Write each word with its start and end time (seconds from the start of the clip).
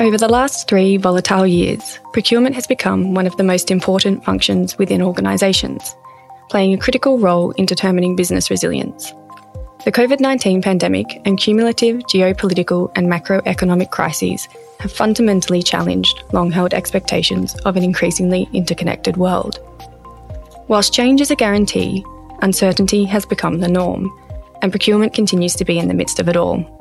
Over 0.00 0.18
the 0.18 0.28
last 0.28 0.68
three 0.68 0.96
volatile 0.96 1.46
years, 1.46 1.98
procurement 2.12 2.54
has 2.54 2.66
become 2.66 3.14
one 3.14 3.26
of 3.26 3.36
the 3.36 3.44
most 3.44 3.70
important 3.70 4.24
functions 4.24 4.76
within 4.76 5.00
organisations, 5.00 5.94
playing 6.50 6.74
a 6.74 6.78
critical 6.78 7.18
role 7.18 7.52
in 7.52 7.64
determining 7.64 8.16
business 8.16 8.50
resilience. 8.50 9.12
The 9.84 9.92
COVID 9.92 10.20
19 10.20 10.60
pandemic 10.60 11.22
and 11.24 11.38
cumulative 11.38 11.98
geopolitical 12.12 12.92
and 12.94 13.06
macroeconomic 13.06 13.90
crises 13.90 14.46
have 14.80 14.92
fundamentally 14.92 15.62
challenged 15.62 16.22
long 16.32 16.50
held 16.50 16.74
expectations 16.74 17.54
of 17.64 17.76
an 17.76 17.84
increasingly 17.84 18.50
interconnected 18.52 19.16
world. 19.16 19.60
Whilst 20.68 20.92
change 20.92 21.22
is 21.22 21.30
a 21.30 21.36
guarantee, 21.36 22.04
uncertainty 22.42 23.04
has 23.04 23.24
become 23.24 23.60
the 23.60 23.68
norm, 23.68 24.10
and 24.60 24.72
procurement 24.72 25.14
continues 25.14 25.54
to 25.54 25.64
be 25.64 25.78
in 25.78 25.88
the 25.88 25.94
midst 25.94 26.20
of 26.20 26.28
it 26.28 26.36
all. 26.36 26.79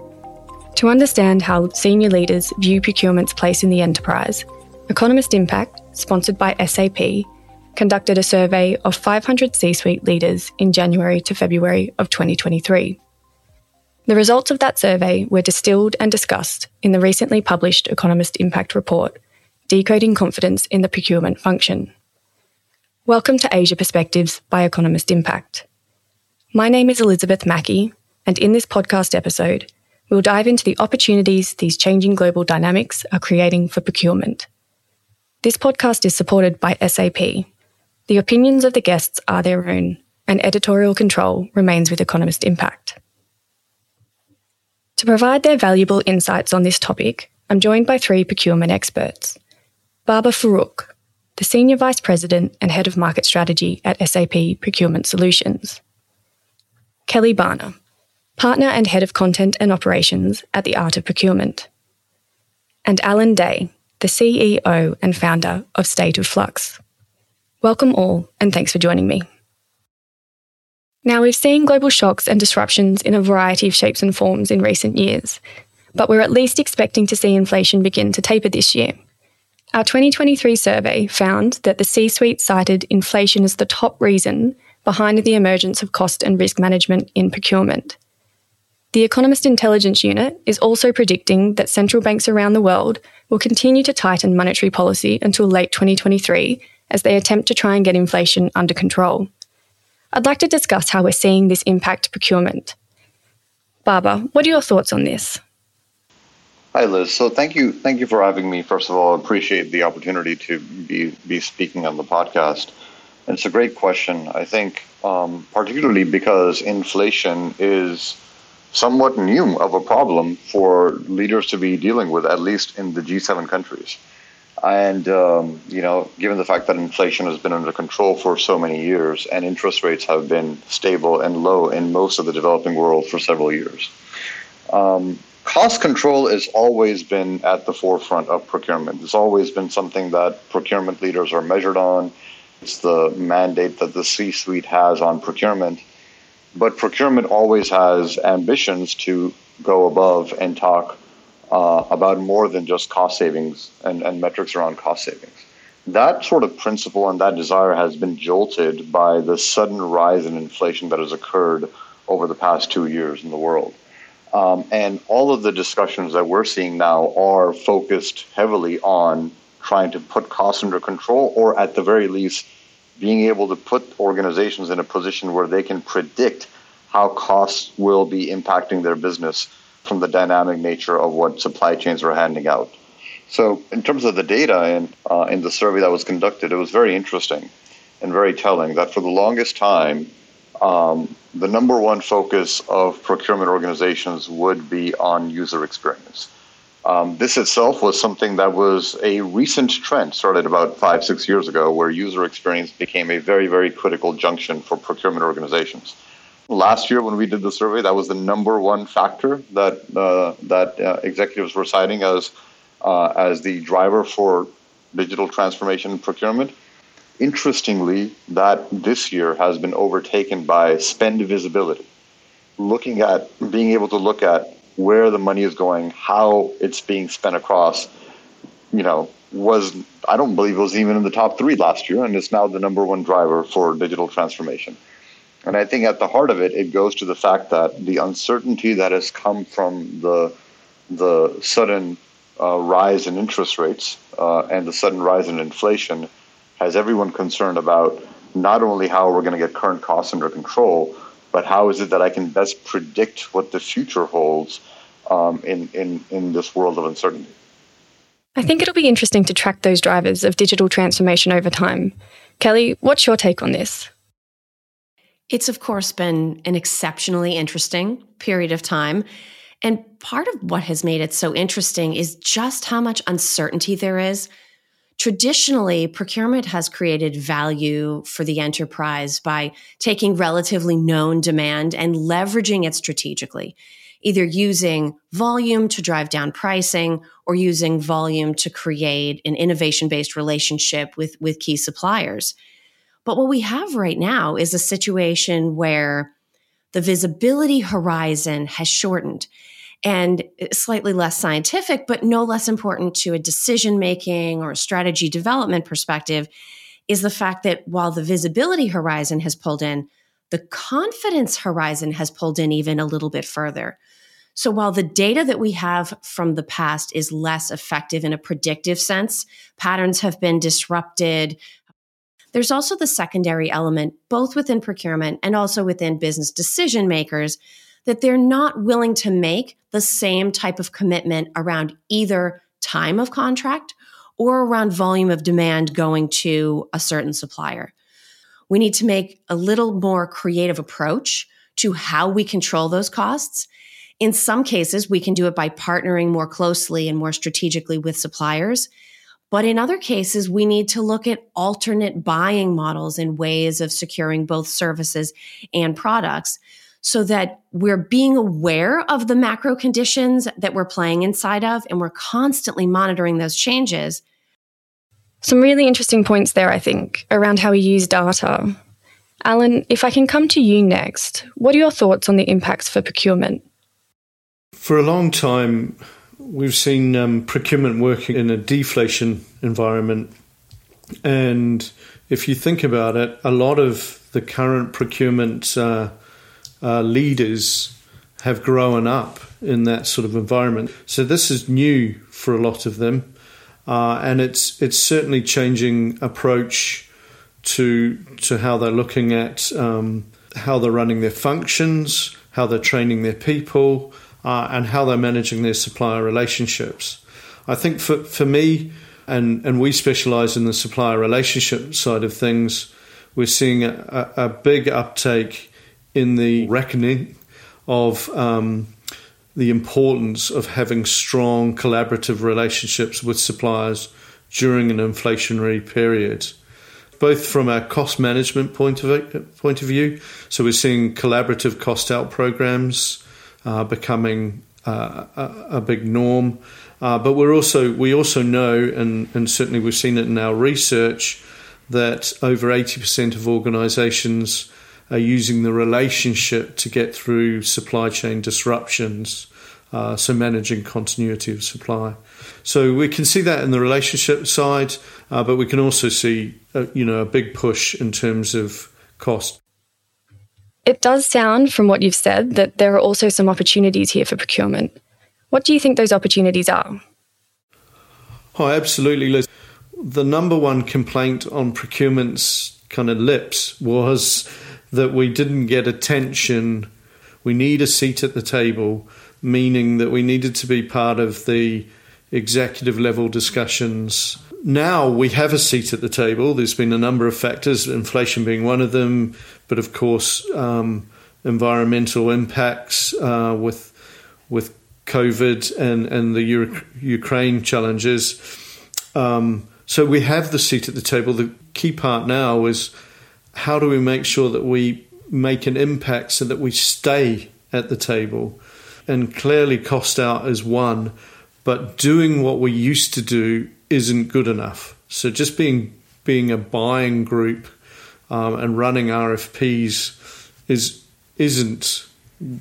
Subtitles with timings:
[0.76, 4.46] To understand how senior leaders view procurement's place in the enterprise,
[4.90, 7.26] Economist Impact, sponsored by SAP,
[7.76, 13.00] conducted a survey of 500 C suite leaders in January to February of 2023.
[14.06, 18.74] The results of that survey were distilled and discussed in the recently published Economist Impact
[18.74, 19.20] Report,
[19.68, 21.94] Decoding Confidence in the Procurement Function.
[23.06, 25.68] Welcome to Asia Perspectives by Economist Impact.
[26.54, 27.94] My name is Elizabeth Mackie,
[28.26, 29.72] and in this podcast episode,
[30.10, 34.48] we'll dive into the opportunities these changing global dynamics are creating for procurement.
[35.44, 37.46] This podcast is supported by SAP,
[38.10, 42.98] the opinions of the guests are their own, and editorial control remains with Economist Impact.
[44.96, 49.38] To provide their valuable insights on this topic, I'm joined by three procurement experts.
[50.08, 50.86] Baber Farooq,
[51.36, 55.80] the Senior Vice President and Head of Market Strategy at SAP Procurement Solutions.
[57.06, 57.76] Kelly Barner,
[58.40, 61.68] Partner and Head of Content and Operations at the Art of Procurement.
[62.86, 66.80] And Alan Day, the CEO and founder of State of Flux.
[67.62, 69.24] Welcome all, and thanks for joining me.
[71.04, 74.62] Now, we've seen global shocks and disruptions in a variety of shapes and forms in
[74.62, 75.42] recent years,
[75.94, 78.94] but we're at least expecting to see inflation begin to taper this year.
[79.74, 84.56] Our 2023 survey found that the C suite cited inflation as the top reason
[84.86, 87.98] behind the emergence of cost and risk management in procurement.
[88.92, 93.00] The Economist Intelligence Unit is also predicting that central banks around the world
[93.30, 97.86] will continue to tighten monetary policy until late 2023 as they attempt to try and
[97.86, 99.28] get inflation under control.
[100.12, 102.74] I'd like to discuss how we're seeing this impact procurement.
[103.84, 105.40] Baber, what are your thoughts on this?
[106.74, 107.14] Hi, Liz.
[107.14, 108.64] So thank you, thank you for having me.
[108.64, 112.72] First of all, I appreciate the opportunity to be be speaking on the podcast.
[113.28, 114.28] And it's a great question.
[114.30, 118.18] I think, um, particularly because inflation is
[118.72, 123.02] somewhat new of a problem for leaders to be dealing with, at least in the
[123.02, 123.98] G7 countries.
[124.64, 128.60] And, um, you know, given the fact that inflation has been under control for so
[128.60, 132.76] many years and interest rates have been stable and low in most of the developing
[132.76, 133.90] world for several years,
[134.74, 139.02] um, cost control has always been at the forefront of procurement.
[139.02, 142.12] It's always been something that procurement leaders are measured on.
[142.62, 145.80] It's the mandate that the C suite has on procurement.
[146.56, 149.34] But procurement always has ambitions to
[149.64, 150.98] go above and talk
[151.52, 155.46] uh, about more than just cost savings and, and metrics around cost savings.
[155.88, 160.38] That sort of principle and that desire has been jolted by the sudden rise in
[160.38, 161.70] inflation that has occurred
[162.08, 163.74] over the past two years in the world.
[164.34, 169.92] Um, and all of the discussions that we're seeing now are focused heavily on trying
[169.92, 172.46] to put costs under control, or at the very least,
[173.00, 176.48] being able to put organizations in a position where they can predict
[176.90, 179.48] how costs will be impacting their business
[179.84, 182.70] from the dynamic nature of what supply chains are handing out.
[183.30, 186.56] So, in terms of the data in, uh, in the survey that was conducted, it
[186.56, 187.50] was very interesting
[188.02, 190.10] and very telling that for the longest time,
[190.62, 196.30] um, the number one focus of procurement organizations would be on user experience.
[196.86, 201.48] Um, this itself was something that was a recent trend, started about five, six years
[201.48, 205.96] ago, where user experience became a very, very critical junction for procurement organizations
[206.50, 210.34] last year when we did the survey, that was the number one factor that uh,
[210.44, 212.32] that uh, executives were citing as
[212.82, 214.48] uh, as the driver for
[214.96, 216.52] digital transformation and procurement.
[217.20, 221.86] Interestingly, that this year has been overtaken by spend visibility.
[222.58, 227.10] Looking at being able to look at where the money is going, how it's being
[227.10, 227.90] spent across,
[228.72, 229.76] you know, was
[230.08, 232.48] I don't believe it was even in the top three last year, and it's now
[232.48, 234.78] the number one driver for digital transformation.
[235.46, 237.98] And I think at the heart of it, it goes to the fact that the
[237.98, 240.34] uncertainty that has come from the
[240.90, 241.98] the sudden
[242.40, 246.08] uh, rise in interest rates uh, and the sudden rise in inflation
[246.58, 248.02] has everyone concerned about
[248.34, 250.96] not only how we're going to get current costs under control,
[251.32, 254.60] but how is it that I can best predict what the future holds
[255.10, 257.32] um, in, in, in this world of uncertainty.
[258.36, 261.94] I think it'll be interesting to track those drivers of digital transformation over time.
[262.40, 263.90] Kelly, what's your take on this?
[265.30, 269.04] It's, of course, been an exceptionally interesting period of time.
[269.62, 274.00] And part of what has made it so interesting is just how much uncertainty there
[274.00, 274.30] is.
[275.00, 282.66] Traditionally, procurement has created value for the enterprise by taking relatively known demand and leveraging
[282.66, 283.56] it strategically,
[284.02, 290.18] either using volume to drive down pricing or using volume to create an innovation based
[290.18, 292.36] relationship with, with key suppliers.
[293.06, 296.12] But what we have right now is a situation where
[296.74, 299.28] the visibility horizon has shortened
[299.84, 305.66] and slightly less scientific, but no less important to a decision making or strategy development
[305.66, 306.28] perspective
[306.88, 309.88] is the fact that while the visibility horizon has pulled in,
[310.32, 313.78] the confidence horizon has pulled in even a little bit further.
[314.34, 318.18] So while the data that we have from the past is less effective in a
[318.18, 319.26] predictive sense,
[319.58, 321.40] patterns have been disrupted,
[322.32, 327.38] there's also the secondary element, both within procurement and also within business decision makers,
[327.86, 333.12] that they're not willing to make the same type of commitment around either time of
[333.12, 333.74] contract
[334.18, 337.74] or around volume of demand going to a certain supplier.
[338.50, 341.28] We need to make a little more creative approach
[341.58, 343.48] to how we control those costs.
[344.00, 347.98] In some cases, we can do it by partnering more closely and more strategically with
[347.98, 348.70] suppliers.
[349.30, 353.72] But in other cases, we need to look at alternate buying models and ways of
[353.72, 355.14] securing both services
[355.54, 356.40] and products
[356.82, 361.80] so that we're being aware of the macro conditions that we're playing inside of and
[361.80, 364.02] we're constantly monitoring those changes.
[365.22, 368.56] Some really interesting points there, I think, around how we use data.
[369.26, 372.70] Alan, if I can come to you next, what are your thoughts on the impacts
[372.70, 373.44] for procurement?
[374.54, 375.76] For a long time,
[376.18, 380.12] we've seen um, procurement working in a deflation environment.
[381.04, 381.70] And
[382.10, 385.90] if you think about it, a lot of the current procurement uh,
[386.62, 387.76] uh, leaders
[388.22, 390.72] have grown up in that sort of environment.
[390.86, 393.14] So this is new for a lot of them,
[393.68, 396.90] uh, and it's it's certainly changing approach
[397.44, 403.04] to to how they're looking at um, how they're running their functions, how they're training
[403.04, 407.06] their people, uh, and how they're managing their supplier relationships.
[407.48, 408.72] I think for, for me,
[409.08, 412.72] and, and we specialize in the supplier relationship side of things,
[413.16, 415.49] we're seeing a, a, a big uptake
[415.94, 417.16] in the reckoning
[417.68, 418.68] of um,
[419.36, 423.94] the importance of having strong collaborative relationships with suppliers
[424.30, 426.28] during an inflationary period
[427.00, 430.00] both from a cost management point of point of view.
[430.28, 433.04] So we're seeing collaborative cost out programs
[433.46, 436.38] uh, becoming uh, a, a, big norm.
[436.82, 440.36] Uh, but we're also we also know, and, and certainly we've seen it in our
[440.36, 441.24] research,
[441.70, 444.52] that over eighty percent of organisations
[444.92, 449.28] are using the relationship to get through supply chain disruptions.
[449.72, 451.94] Uh, so managing continuity of supply.
[452.42, 454.74] So we can see that in the relationship side,
[455.12, 458.72] uh, but we can also see, uh, you know, a big push in terms of
[458.98, 459.40] cost.
[460.66, 464.18] It does sound, from what you've said, that there are also some opportunities here for
[464.18, 464.76] procurement.
[465.30, 466.82] What do you think those opportunities are?
[468.40, 469.28] Oh, absolutely, Liz.
[469.84, 474.28] The number one complaint on procurement's kind of lips was
[474.72, 476.70] that we didn't get attention.
[477.24, 478.88] We need a seat at the table,
[479.22, 481.66] meaning that we needed to be part of the
[482.12, 486.34] executive level discussions now we have a seat at the table.
[486.34, 489.16] There's been a number of factors, inflation being one of them,
[489.48, 490.90] but of course, um,
[491.24, 493.74] environmental impacts uh, with
[494.30, 498.22] with COVID and and the Euro- Ukraine challenges.
[498.96, 501.14] Um, so we have the seat at the table.
[501.14, 502.74] The key part now is
[503.40, 507.70] how do we make sure that we make an impact so that we stay at
[507.70, 508.40] the table,
[508.88, 510.92] and clearly cost out is one,
[511.44, 514.76] but doing what we used to do isn't good enough.
[514.88, 517.48] So just being being a buying group
[518.10, 520.84] um, and running RFPs is
[521.18, 521.88] isn't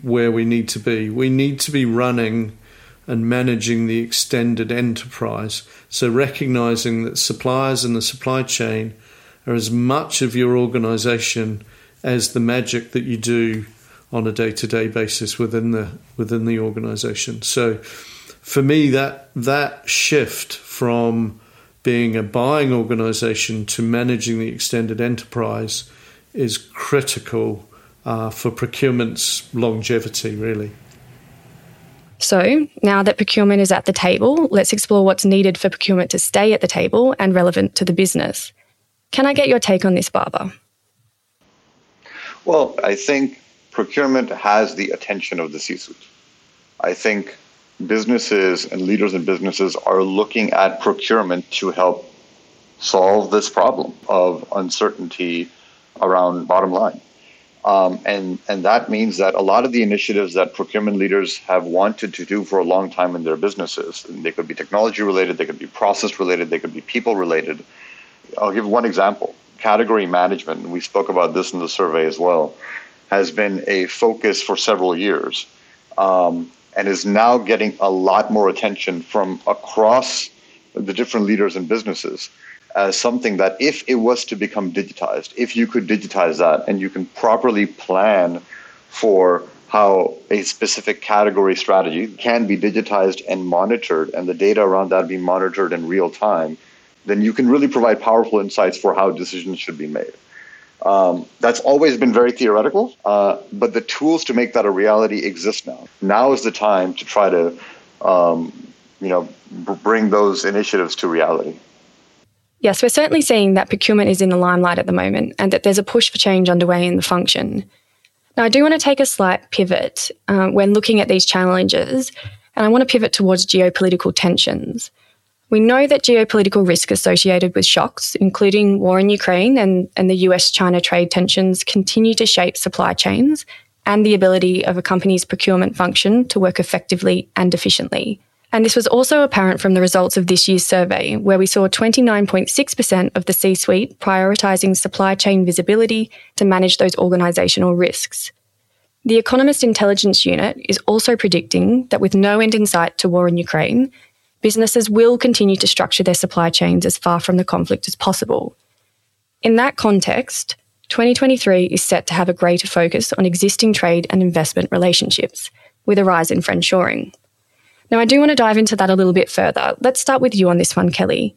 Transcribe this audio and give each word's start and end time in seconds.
where 0.03 0.33
we 0.33 0.45
need 0.45 0.69
to 0.71 0.79
be. 0.81 1.11
We 1.11 1.31
need 1.31 1.61
to 1.61 1.71
be 1.71 1.85
running 1.85 2.59
and 3.07 3.29
managing 3.29 3.87
the 3.87 4.01
extended 4.01 4.73
enterprise. 4.73 5.63
So 5.89 6.11
recognizing 6.11 7.05
that 7.05 7.19
suppliers 7.19 7.85
in 7.85 7.95
the 7.95 8.03
supply 8.03 8.43
chain 8.43 8.95
are 9.49 9.55
as 9.55 9.71
much 9.71 10.23
of 10.23 10.37
your 10.37 10.57
organization 10.57 11.65
as 12.03 12.33
the 12.33 12.41
magic 12.41 12.93
that 12.93 13.05
you 13.05 13.17
do 13.17 13.67
on 14.13 14.27
a 14.27 14.33
day-to-day 14.33 14.89
basis 14.89 15.39
within 15.39 15.73
the 15.73 15.91
within 16.17 16.45
the 16.45 16.59
organization. 16.59 17.43
So 17.43 17.77
for 17.77 18.63
me, 18.63 18.91
that 18.91 19.31
that 19.35 19.89
shift 19.89 20.55
from 20.55 21.41
being 21.83 22.17
a 22.17 22.23
buying 22.23 22.73
organization 22.73 23.65
to 23.65 23.83
managing 23.83 24.39
the 24.39 24.49
extended 24.49 25.01
enterprise 25.01 25.91
is 26.35 26.59
critical 26.59 27.67
uh, 28.05 28.31
for 28.31 28.51
procurement's 28.51 29.53
longevity, 29.55 30.35
really. 30.37 30.71
So, 32.19 32.67
now 32.83 33.03
that 33.03 33.17
procurement 33.17 33.61
is 33.61 33.71
at 33.71 33.85
the 33.85 33.93
table, 33.93 34.49
let's 34.51 34.73
explore 34.73 35.05
what's 35.05 35.25
needed 35.25 35.57
for 35.57 35.71
procurement 35.71 36.11
to 36.11 36.19
stay 36.19 36.53
at 36.53 36.61
the 36.61 36.67
table 36.67 37.15
and 37.19 37.35
relevant 37.35 37.77
to 37.77 37.85
the 37.85 37.93
business. 37.93 38.53
Can 39.11 39.27
I 39.27 39.33
get 39.33 39.49
your 39.49 39.59
take 39.59 39.85
on 39.85 39.95
this, 39.95 40.11
Baber? 40.11 40.53
Well, 42.45 42.75
I 42.83 42.95
think 42.95 43.41
procurement 43.71 44.31
has 44.31 44.75
the 44.75 44.91
attention 44.91 45.41
of 45.41 45.53
the 45.53 45.59
C 45.59 45.77
suite 45.77 45.97
I 46.81 46.95
think 46.95 47.37
businesses 47.87 48.65
and 48.65 48.83
leaders 48.83 49.15
in 49.15 49.25
businesses 49.25 49.77
are 49.77 50.03
looking 50.03 50.51
at 50.53 50.81
procurement 50.81 51.51
to 51.53 51.71
help 51.71 52.13
solve 52.79 53.31
this 53.31 53.51
problem 53.51 53.93
of 54.09 54.47
uncertainty 54.55 55.49
around 56.01 56.47
bottom 56.47 56.73
line. 56.73 57.01
Um, 57.65 57.99
and 58.07 58.39
and 58.49 58.65
that 58.65 58.89
means 58.89 59.17
that 59.19 59.35
a 59.35 59.43
lot 59.43 59.65
of 59.65 59.73
the 59.73 59.83
initiatives 59.83 60.35
that 60.35 60.55
procurement 60.55 60.97
leaders 60.97 61.39
have 61.39 61.65
wanted 61.65 62.15
to 62.15 62.25
do 62.25 62.45
for 62.45 62.61
a 62.61 62.65
long 62.65 62.89
time 62.89 63.17
in 63.17 63.25
their 63.25 63.37
businesses, 63.37 64.07
and 64.09 64.23
they 64.23 64.31
could 64.31 64.47
be 64.47 64.55
technology 64.55 65.03
related, 65.03 65.37
they 65.37 65.45
could 65.45 65.59
be 65.59 65.67
process 65.67 66.21
related, 66.21 66.51
they 66.51 66.61
could 66.61 66.73
be 66.73 66.81
people 66.83 67.17
related. 67.17 67.65
I'll 68.37 68.53
give 68.53 68.67
one 68.67 68.85
example: 68.85 69.35
category 69.59 70.07
management. 70.07 70.63
And 70.63 70.73
we 70.73 70.81
spoke 70.81 71.09
about 71.09 71.35
this 71.35 71.53
in 71.53 71.61
the 71.61 71.69
survey 71.69 72.07
as 72.07 72.19
well. 72.19 72.55
Has 73.11 73.31
been 73.31 73.65
a 73.67 73.87
focus 73.87 74.43
for 74.43 74.57
several 74.57 74.97
years, 74.97 75.47
um, 75.97 76.51
and 76.77 76.89
is 76.89 77.07
now 77.07 77.39
getting 77.39 77.77
a 77.81 77.91
lot 77.91 78.31
more 78.31 78.49
attention 78.49 79.03
from 79.03 79.41
across 79.47 80.31
the 80.75 80.93
different 80.93 81.27
leaders 81.27 81.57
and 81.57 81.69
businesses 81.69 82.31
as 82.77 82.99
something 82.99 83.39
that 83.39 83.57
if 83.61 83.83
it 83.89 83.97
was 83.97 84.25
to 84.27 84.37
become 84.37 84.73
digitized, 84.73 85.33
if 85.37 85.57
you 85.57 85.67
could 85.67 85.87
digitize 85.87 86.39
that 86.39 86.65
and 86.69 86.81
you 86.81 86.91
can 86.91 87.07
properly 87.07 87.67
plan 87.67 88.41
for 88.89 89.43
how 89.69 90.15
a 90.31 90.43
specific 90.43 91.03
category 91.03 91.55
strategy 91.55 92.07
can 92.07 92.47
be 92.47 92.57
digitized 92.57 93.23
and 93.29 93.45
monitored 93.45 94.11
and 94.11 94.29
the 94.29 94.35
data 94.35 94.63
around 94.63 94.91
that 94.91 95.09
be 95.09 95.19
monitored 95.19 95.73
in 95.73 95.87
real 95.87 96.11
time, 96.11 96.57
then 97.09 97.23
you 97.23 97.33
can 97.33 97.49
really 97.49 97.69
provide 97.69 98.01
powerful 98.01 98.41
insights 98.41 98.79
for 98.79 98.95
how 98.95 99.11
decisions 99.11 99.59
should 99.59 99.79
be 99.79 99.87
made. 99.87 100.13
Um, 100.83 101.27
that's 101.41 101.61
always 101.61 101.97
been 101.97 102.13
very 102.13 102.31
theoretical, 102.31 102.95
uh, 103.05 103.39
but 103.53 103.73
the 103.75 103.81
tools 103.81 104.25
to 104.25 104.35
make 104.35 104.53
that 104.53 104.65
a 104.65 104.71
reality 104.71 105.25
exist 105.25 105.67
now. 105.67 105.89
Now 106.01 106.33
is 106.33 106.43
the 106.43 106.53
time 106.53 106.95
to 106.95 107.05
try 107.05 107.31
to, 107.31 107.59
um, 108.01 108.53
you 109.01 109.09
know, 109.09 109.29
b- 109.67 109.75
bring 109.83 110.11
those 110.11 110.45
initiatives 110.45 110.95
to 110.97 111.09
reality. 111.09 111.57
Yes, 112.61 112.83
we're 112.83 112.89
certainly 112.89 113.23
seeing 113.23 113.55
that 113.55 113.69
procurement 113.69 114.09
is 114.09 114.21
in 114.21 114.31
the 114.31 114.37
limelight 114.37 114.79
at 114.79 114.87
the 114.87 114.93
moment 114.93 115.35
and 115.39 115.53
that 115.53 115.63
there's 115.63 115.79
a 115.79 115.83
push 115.83 116.11
for 116.11 116.19
change 116.19 116.49
underway 116.49 116.87
in 116.87 116.97
the 116.97 117.03
function. 117.03 117.69
Now, 118.37 118.45
I 118.45 118.49
do 118.49 118.63
want 118.63 118.75
to 118.75 118.79
take 118.79 119.01
a 119.01 119.07
slight 119.07 119.51
pivot 119.51 120.13
uh, 120.29 120.49
when 120.49 120.75
looking 120.75 121.01
at 121.01 121.09
these 121.09 121.25
challenges, 121.25 122.13
and 122.55 122.65
I 122.65 122.69
want 122.69 122.83
to 122.83 122.93
pivot 122.93 123.13
towards 123.13 123.47
geopolitical 123.47 124.13
tensions. 124.15 124.93
We 125.51 125.61
know 125.61 125.87
that 125.87 126.03
geopolitical 126.03 126.67
risk 126.67 126.91
associated 126.91 127.55
with 127.55 127.65
shocks, 127.65 128.15
including 128.17 128.81
war 128.81 129.01
in 129.01 129.09
Ukraine 129.09 129.57
and, 129.57 129.89
and 129.97 130.11
the 130.11 130.17
US 130.29 130.51
China 130.51 130.81
trade 130.81 131.11
tensions, 131.11 131.65
continue 131.65 132.15
to 132.15 132.27
shape 132.27 132.57
supply 132.57 132.93
chains 132.93 133.47
and 133.87 134.05
the 134.05 134.15
ability 134.15 134.65
of 134.67 134.77
a 134.77 134.83
company's 134.83 135.25
procurement 135.25 135.75
function 135.75 136.29
to 136.29 136.39
work 136.39 136.61
effectively 136.61 137.31
and 137.37 137.55
efficiently. 137.55 138.21
And 138.53 138.65
this 138.65 138.77
was 138.77 138.87
also 138.87 139.23
apparent 139.23 139.61
from 139.61 139.75
the 139.75 139.81
results 139.81 140.17
of 140.17 140.27
this 140.27 140.49
year's 140.49 140.67
survey, 140.67 141.17
where 141.17 141.39
we 141.39 141.47
saw 141.47 141.69
29.6% 141.69 143.17
of 143.17 143.25
the 143.27 143.33
C 143.33 143.55
suite 143.55 143.99
prioritising 144.01 144.77
supply 144.77 145.15
chain 145.15 145.45
visibility 145.45 146.11
to 146.37 146.45
manage 146.45 146.77
those 146.77 146.97
organisational 146.97 147.79
risks. 147.79 148.33
The 149.05 149.17
Economist 149.17 149.63
Intelligence 149.63 150.27
Unit 150.27 150.57
is 150.69 150.79
also 150.87 151.17
predicting 151.17 151.87
that 151.89 152.01
with 152.01 152.15
no 152.15 152.41
end 152.41 152.55
in 152.55 152.67
sight 152.67 152.99
to 152.99 153.09
war 153.09 153.29
in 153.29 153.39
Ukraine, 153.39 153.91
businesses 154.41 154.89
will 154.89 155.19
continue 155.19 155.57
to 155.57 155.67
structure 155.67 156.03
their 156.03 156.15
supply 156.15 156.51
chains 156.51 156.87
as 156.87 156.99
far 156.99 157.21
from 157.21 157.37
the 157.37 157.45
conflict 157.45 157.89
as 157.89 157.97
possible. 157.97 158.57
In 159.43 159.57
that 159.57 159.77
context, 159.77 160.57
2023 160.89 161.67
is 161.67 161.83
set 161.83 162.07
to 162.07 162.15
have 162.15 162.29
a 162.29 162.35
greater 162.35 162.67
focus 162.67 163.13
on 163.13 163.27
existing 163.27 163.73
trade 163.73 164.07
and 164.11 164.23
investment 164.23 164.69
relationships, 164.73 165.51
with 165.87 165.99
a 165.99 166.05
rise 166.05 166.31
in 166.31 166.41
friendshoring. 166.41 167.13
Now, 167.91 167.99
I 167.99 168.05
do 168.05 168.19
want 168.19 168.31
to 168.31 168.35
dive 168.35 168.59
into 168.59 168.77
that 168.77 168.91
a 168.91 168.95
little 168.95 169.13
bit 169.13 169.31
further. 169.31 169.75
Let's 169.81 170.01
start 170.01 170.21
with 170.21 170.35
you 170.35 170.51
on 170.51 170.59
this 170.59 170.77
one, 170.77 170.91
Kelly. 170.91 171.37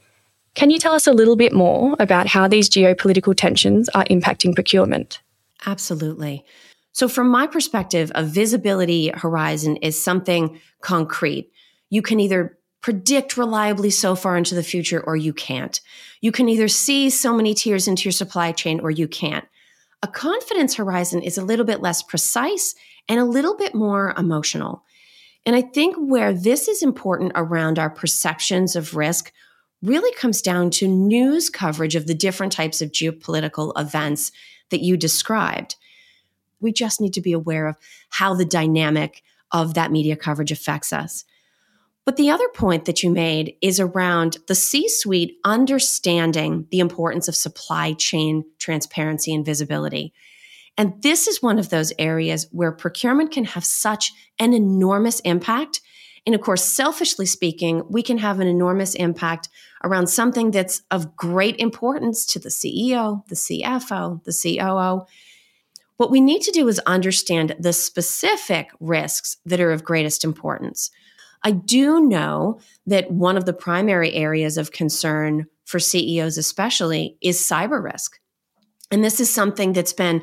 Can 0.53 0.69
you 0.69 0.79
tell 0.79 0.93
us 0.93 1.07
a 1.07 1.13
little 1.13 1.37
bit 1.37 1.53
more 1.53 1.95
about 1.99 2.27
how 2.27 2.47
these 2.47 2.69
geopolitical 2.69 3.35
tensions 3.35 3.87
are 3.89 4.03
impacting 4.05 4.53
procurement? 4.53 5.21
Absolutely. 5.65 6.43
So, 6.91 7.07
from 7.07 7.29
my 7.29 7.47
perspective, 7.47 8.11
a 8.15 8.23
visibility 8.23 9.09
horizon 9.13 9.77
is 9.77 10.01
something 10.01 10.59
concrete. 10.81 11.51
You 11.89 12.01
can 12.01 12.19
either 12.19 12.57
predict 12.81 13.37
reliably 13.37 13.89
so 13.89 14.15
far 14.15 14.37
into 14.37 14.55
the 14.55 14.63
future 14.63 15.01
or 15.01 15.15
you 15.15 15.33
can't. 15.33 15.79
You 16.19 16.31
can 16.31 16.49
either 16.49 16.67
see 16.67 17.09
so 17.09 17.33
many 17.33 17.53
tiers 17.53 17.87
into 17.87 18.03
your 18.03 18.11
supply 18.11 18.51
chain 18.51 18.79
or 18.79 18.89
you 18.89 19.07
can't. 19.07 19.45
A 20.03 20.07
confidence 20.07 20.75
horizon 20.75 21.21
is 21.21 21.37
a 21.37 21.45
little 21.45 21.65
bit 21.65 21.81
less 21.81 22.01
precise 22.01 22.73
and 23.07 23.19
a 23.19 23.25
little 23.25 23.55
bit 23.55 23.75
more 23.75 24.13
emotional. 24.17 24.83
And 25.45 25.55
I 25.55 25.61
think 25.61 25.95
where 25.97 26.33
this 26.33 26.67
is 26.67 26.83
important 26.83 27.33
around 27.35 27.77
our 27.77 27.89
perceptions 27.89 28.75
of 28.75 28.95
risk 28.95 29.31
really 29.81 30.13
comes 30.15 30.41
down 30.41 30.69
to 30.69 30.87
news 30.87 31.49
coverage 31.49 31.95
of 31.95 32.07
the 32.07 32.13
different 32.13 32.53
types 32.53 32.81
of 32.81 32.91
geopolitical 32.91 33.73
events 33.79 34.31
that 34.69 34.81
you 34.81 34.97
described. 34.97 35.75
We 36.59 36.71
just 36.71 37.01
need 37.01 37.13
to 37.13 37.21
be 37.21 37.33
aware 37.33 37.67
of 37.67 37.77
how 38.09 38.35
the 38.35 38.45
dynamic 38.45 39.23
of 39.51 39.73
that 39.73 39.91
media 39.91 40.15
coverage 40.15 40.51
affects 40.51 40.93
us. 40.93 41.25
But 42.05 42.17
the 42.17 42.31
other 42.31 42.47
point 42.49 42.85
that 42.85 43.03
you 43.03 43.11
made 43.11 43.55
is 43.61 43.79
around 43.79 44.37
the 44.47 44.55
C 44.55 44.89
suite 44.89 45.37
understanding 45.45 46.65
the 46.71 46.79
importance 46.79 47.27
of 47.27 47.35
supply 47.35 47.93
chain 47.93 48.43
transparency 48.57 49.33
and 49.33 49.45
visibility. 49.45 50.13
And 50.77 51.01
this 51.03 51.27
is 51.27 51.43
one 51.43 51.59
of 51.59 51.69
those 51.69 51.93
areas 51.99 52.47
where 52.51 52.71
procurement 52.71 53.31
can 53.31 53.43
have 53.45 53.63
such 53.63 54.11
an 54.39 54.53
enormous 54.53 55.19
impact. 55.19 55.81
And 56.25 56.33
of 56.33 56.41
course, 56.41 56.63
selfishly 56.63 57.25
speaking, 57.25 57.83
we 57.89 58.01
can 58.01 58.17
have 58.17 58.39
an 58.39 58.47
enormous 58.47 58.95
impact 58.95 59.49
around 59.83 60.07
something 60.07 60.51
that's 60.51 60.81
of 60.89 61.15
great 61.15 61.59
importance 61.59 62.25
to 62.27 62.39
the 62.39 62.49
CEO, 62.49 63.27
the 63.27 63.35
CFO, 63.35 64.23
the 64.23 64.57
COO. 64.57 65.05
What 65.97 66.11
we 66.11 66.21
need 66.21 66.41
to 66.43 66.51
do 66.51 66.67
is 66.67 66.79
understand 66.79 67.55
the 67.59 67.73
specific 67.73 68.69
risks 68.79 69.37
that 69.45 69.59
are 69.59 69.71
of 69.71 69.83
greatest 69.83 70.23
importance. 70.23 70.89
I 71.43 71.51
do 71.51 72.01
know 72.01 72.59
that 72.85 73.11
one 73.11 73.37
of 73.37 73.45
the 73.45 73.53
primary 73.53 74.13
areas 74.13 74.57
of 74.57 74.71
concern 74.71 75.47
for 75.65 75.79
CEOs, 75.79 76.37
especially, 76.37 77.17
is 77.21 77.39
cyber 77.39 77.83
risk. 77.83 78.19
And 78.91 79.03
this 79.03 79.19
is 79.19 79.29
something 79.29 79.73
that's 79.73 79.93
been 79.93 80.21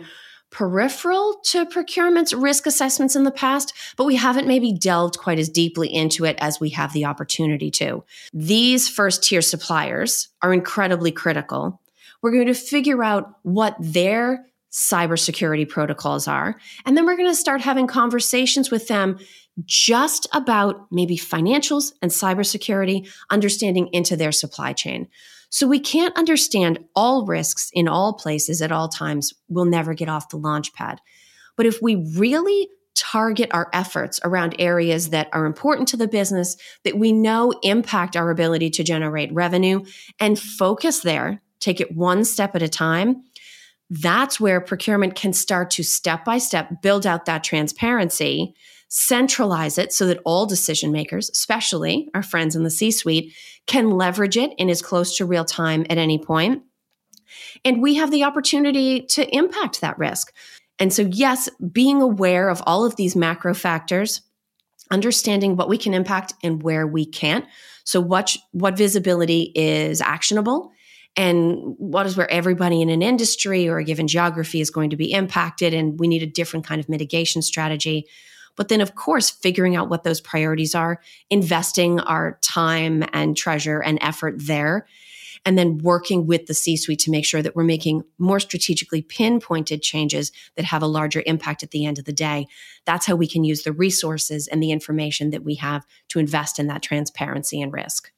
peripheral 0.51 1.41
to 1.45 1.67
procurement's 1.67 2.33
risk 2.33 2.67
assessments 2.67 3.15
in 3.15 3.25
the 3.25 3.31
past, 3.31 3.75
but 3.97 4.05
we 4.05 4.17
haven't 4.17 4.47
maybe 4.47 4.73
delved 4.73 5.19
quite 5.19 5.39
as 5.39 5.49
deeply 5.49 5.93
into 5.93 6.25
it 6.25 6.37
as 6.41 6.61
we 6.61 6.71
have 6.71 6.93
the 6.93 7.05
opportunity 7.05 7.71
to. 7.71 8.03
These 8.33 8.89
first 8.89 9.23
tier 9.23 9.43
suppliers 9.43 10.29
are 10.41 10.55
incredibly 10.55 11.13
critical. 11.13 11.81
We're 12.23 12.33
going 12.33 12.47
to 12.47 12.55
figure 12.55 13.05
out 13.05 13.35
what 13.43 13.77
their 13.79 14.47
cybersecurity 14.71 15.69
protocols 15.69 16.29
are, 16.29 16.57
and 16.85 16.97
then 16.97 17.07
we're 17.07 17.17
going 17.17 17.31
to 17.31 17.35
start 17.35 17.61
having 17.61 17.87
conversations 17.87 18.71
with 18.71 18.89
them 18.89 19.19
just 19.65 20.27
about 20.33 20.87
maybe 20.91 21.17
financials 21.17 21.93
and 22.01 22.11
cybersecurity, 22.11 23.11
understanding 23.31 23.89
into 23.93 24.17
their 24.17 24.33
supply 24.33 24.73
chain. 24.73 25.09
So 25.51 25.67
we 25.67 25.81
can't 25.81 26.17
understand 26.17 26.79
all 26.95 27.25
risks 27.25 27.71
in 27.73 27.89
all 27.89 28.13
places 28.13 28.61
at 28.61 28.71
all 28.71 28.89
times. 28.89 29.33
We'll 29.49 29.65
never 29.65 29.95
get 29.95 30.09
off 30.09 30.29
the 30.29 30.37
launch 30.37 30.75
pad. 30.75 31.01
But 31.57 31.67
if 31.67 31.81
we 31.83 31.97
really 32.17 32.69
target 32.95 33.49
our 33.53 33.71
efforts 33.73 34.21
around 34.25 34.57
areas 34.59 35.11
that 35.11 35.29
are 35.33 35.47
important 35.47 35.89
to 35.89 35.97
the 35.97 36.09
business, 36.09 36.57
that 36.85 36.99
we 36.99 37.13
know 37.13 37.53
impact 37.63 38.17
our 38.17 38.31
ability 38.31 38.71
to 38.71 38.85
generate 38.85 39.33
revenue, 39.33 39.85
and 40.21 40.39
focus 40.39 41.01
there, 41.01 41.41
take 41.61 41.81
it 41.81 41.97
one 41.97 42.25
step 42.25 42.55
at 42.55 42.63
a 42.63 42.69
time, 42.69 43.25
that's 43.91 44.39
where 44.39 44.61
procurement 44.61 45.15
can 45.15 45.33
start 45.33 45.71
to 45.71 45.83
step 45.83 46.25
by 46.25 46.39
step 46.39 46.83
build 46.83 47.07
out 47.07 47.25
that 47.25 47.43
transparency 47.45 48.55
centralize 48.89 49.77
it 49.79 49.93
so 49.93 50.07
that 50.07 50.21
all 50.25 50.47
decision 50.47 50.91
makers, 50.91 51.31
especially 51.31 52.09
our 52.15 52.23
friends 52.23 52.57
in 52.57 52.65
the 52.65 52.71
C 52.71 52.91
suite, 52.91 53.35
can 53.67 53.91
leverage 53.91 54.37
it 54.37 54.53
and 54.59 54.71
is 54.71 54.83
close 54.83 55.17
to 55.17 55.27
real 55.27 55.45
time 55.45 55.85
at 55.91 55.99
any 55.99 56.19
point. 56.19 56.63
And 57.65 57.83
we 57.83 57.97
have 57.97 58.11
the 58.11 58.25
opportunity 58.25 59.03
to 59.11 59.37
impact 59.37 59.81
that 59.81 59.99
risk. 59.99 60.33
And 60.79 60.93
so, 60.93 61.03
yes, 61.03 61.49
being 61.73 62.01
aware 62.01 62.49
of 62.49 62.63
all 62.67 62.85
of 62.85 62.97
these 62.97 63.15
macro 63.15 63.53
factors, 63.53 64.23
understanding 64.91 65.57
what 65.57 65.69
we 65.69 65.77
can 65.77 65.93
impact 65.93 66.33
and 66.43 66.63
where 66.63 66.87
we 66.87 67.05
can't. 67.05 67.45
So, 67.85 68.01
what, 68.01 68.37
what 68.53 68.79
visibility 68.79 69.53
is 69.55 70.01
actionable 70.01 70.73
and 71.17 71.75
what 71.79 72.07
is 72.07 72.17
where 72.17 72.31
everybody 72.31 72.81
in 72.81 72.91
an 72.91 73.03
industry 73.03 73.69
or 73.69 73.79
a 73.79 73.85
given 73.85 74.07
geography 74.07 74.61
is 74.61 74.71
going 74.71 74.91
to 74.91 74.97
be 74.97 75.13
impacted. 75.13 75.75
And 75.75 75.99
we 75.99 76.07
need 76.07 76.23
a 76.23 76.27
different 76.27 76.65
kind 76.65 76.81
of 76.81 76.89
mitigation 76.89 77.43
strategy. 77.43 78.07
But 78.57 78.69
then, 78.69 78.81
of 78.81 78.95
course, 78.95 79.31
figuring 79.31 79.77
out 79.77 79.89
what 79.89 80.05
those 80.05 80.21
priorities 80.21 80.75
are, 80.75 81.01
investing 81.31 82.01
our 82.01 82.39
time 82.43 83.05
and 83.13 83.37
treasure 83.37 83.81
and 83.81 83.99
effort 84.01 84.35
there. 84.39 84.87
and 85.45 85.57
then 85.57 85.79
working 85.79 86.27
with 86.27 86.47
the 86.47 86.55
C 86.55 86.77
suite 86.77 86.99
to 87.01 87.11
make 87.11 87.25
sure 87.25 87.43
that 87.43 87.57
we're 87.57 87.65
making 87.65 88.03
more 88.19 88.41
strategically 88.41 89.03
pinpointed 89.03 89.83
changes 89.83 90.33
that 90.57 90.65
have 90.65 90.83
a 90.83 90.87
larger 90.87 91.23
impact 91.27 91.63
at 91.63 91.71
the 91.71 91.87
end 91.87 91.99
of 91.99 92.05
the 92.05 92.13
day. 92.13 92.47
That's 92.85 93.07
how 93.07 93.17
we 93.17 93.27
can 93.27 93.45
use 93.45 93.63
the 93.63 93.73
resources 93.73 94.49
and 94.49 94.63
the 94.63 94.73
information 94.73 95.31
that 95.31 95.45
we 95.45 95.57
have 95.57 95.87
to 96.09 96.19
invest 96.19 96.59
in 96.59 96.67
that 96.69 96.83
transparency 96.83 97.61
and 97.61 97.73
risk. 97.73 98.13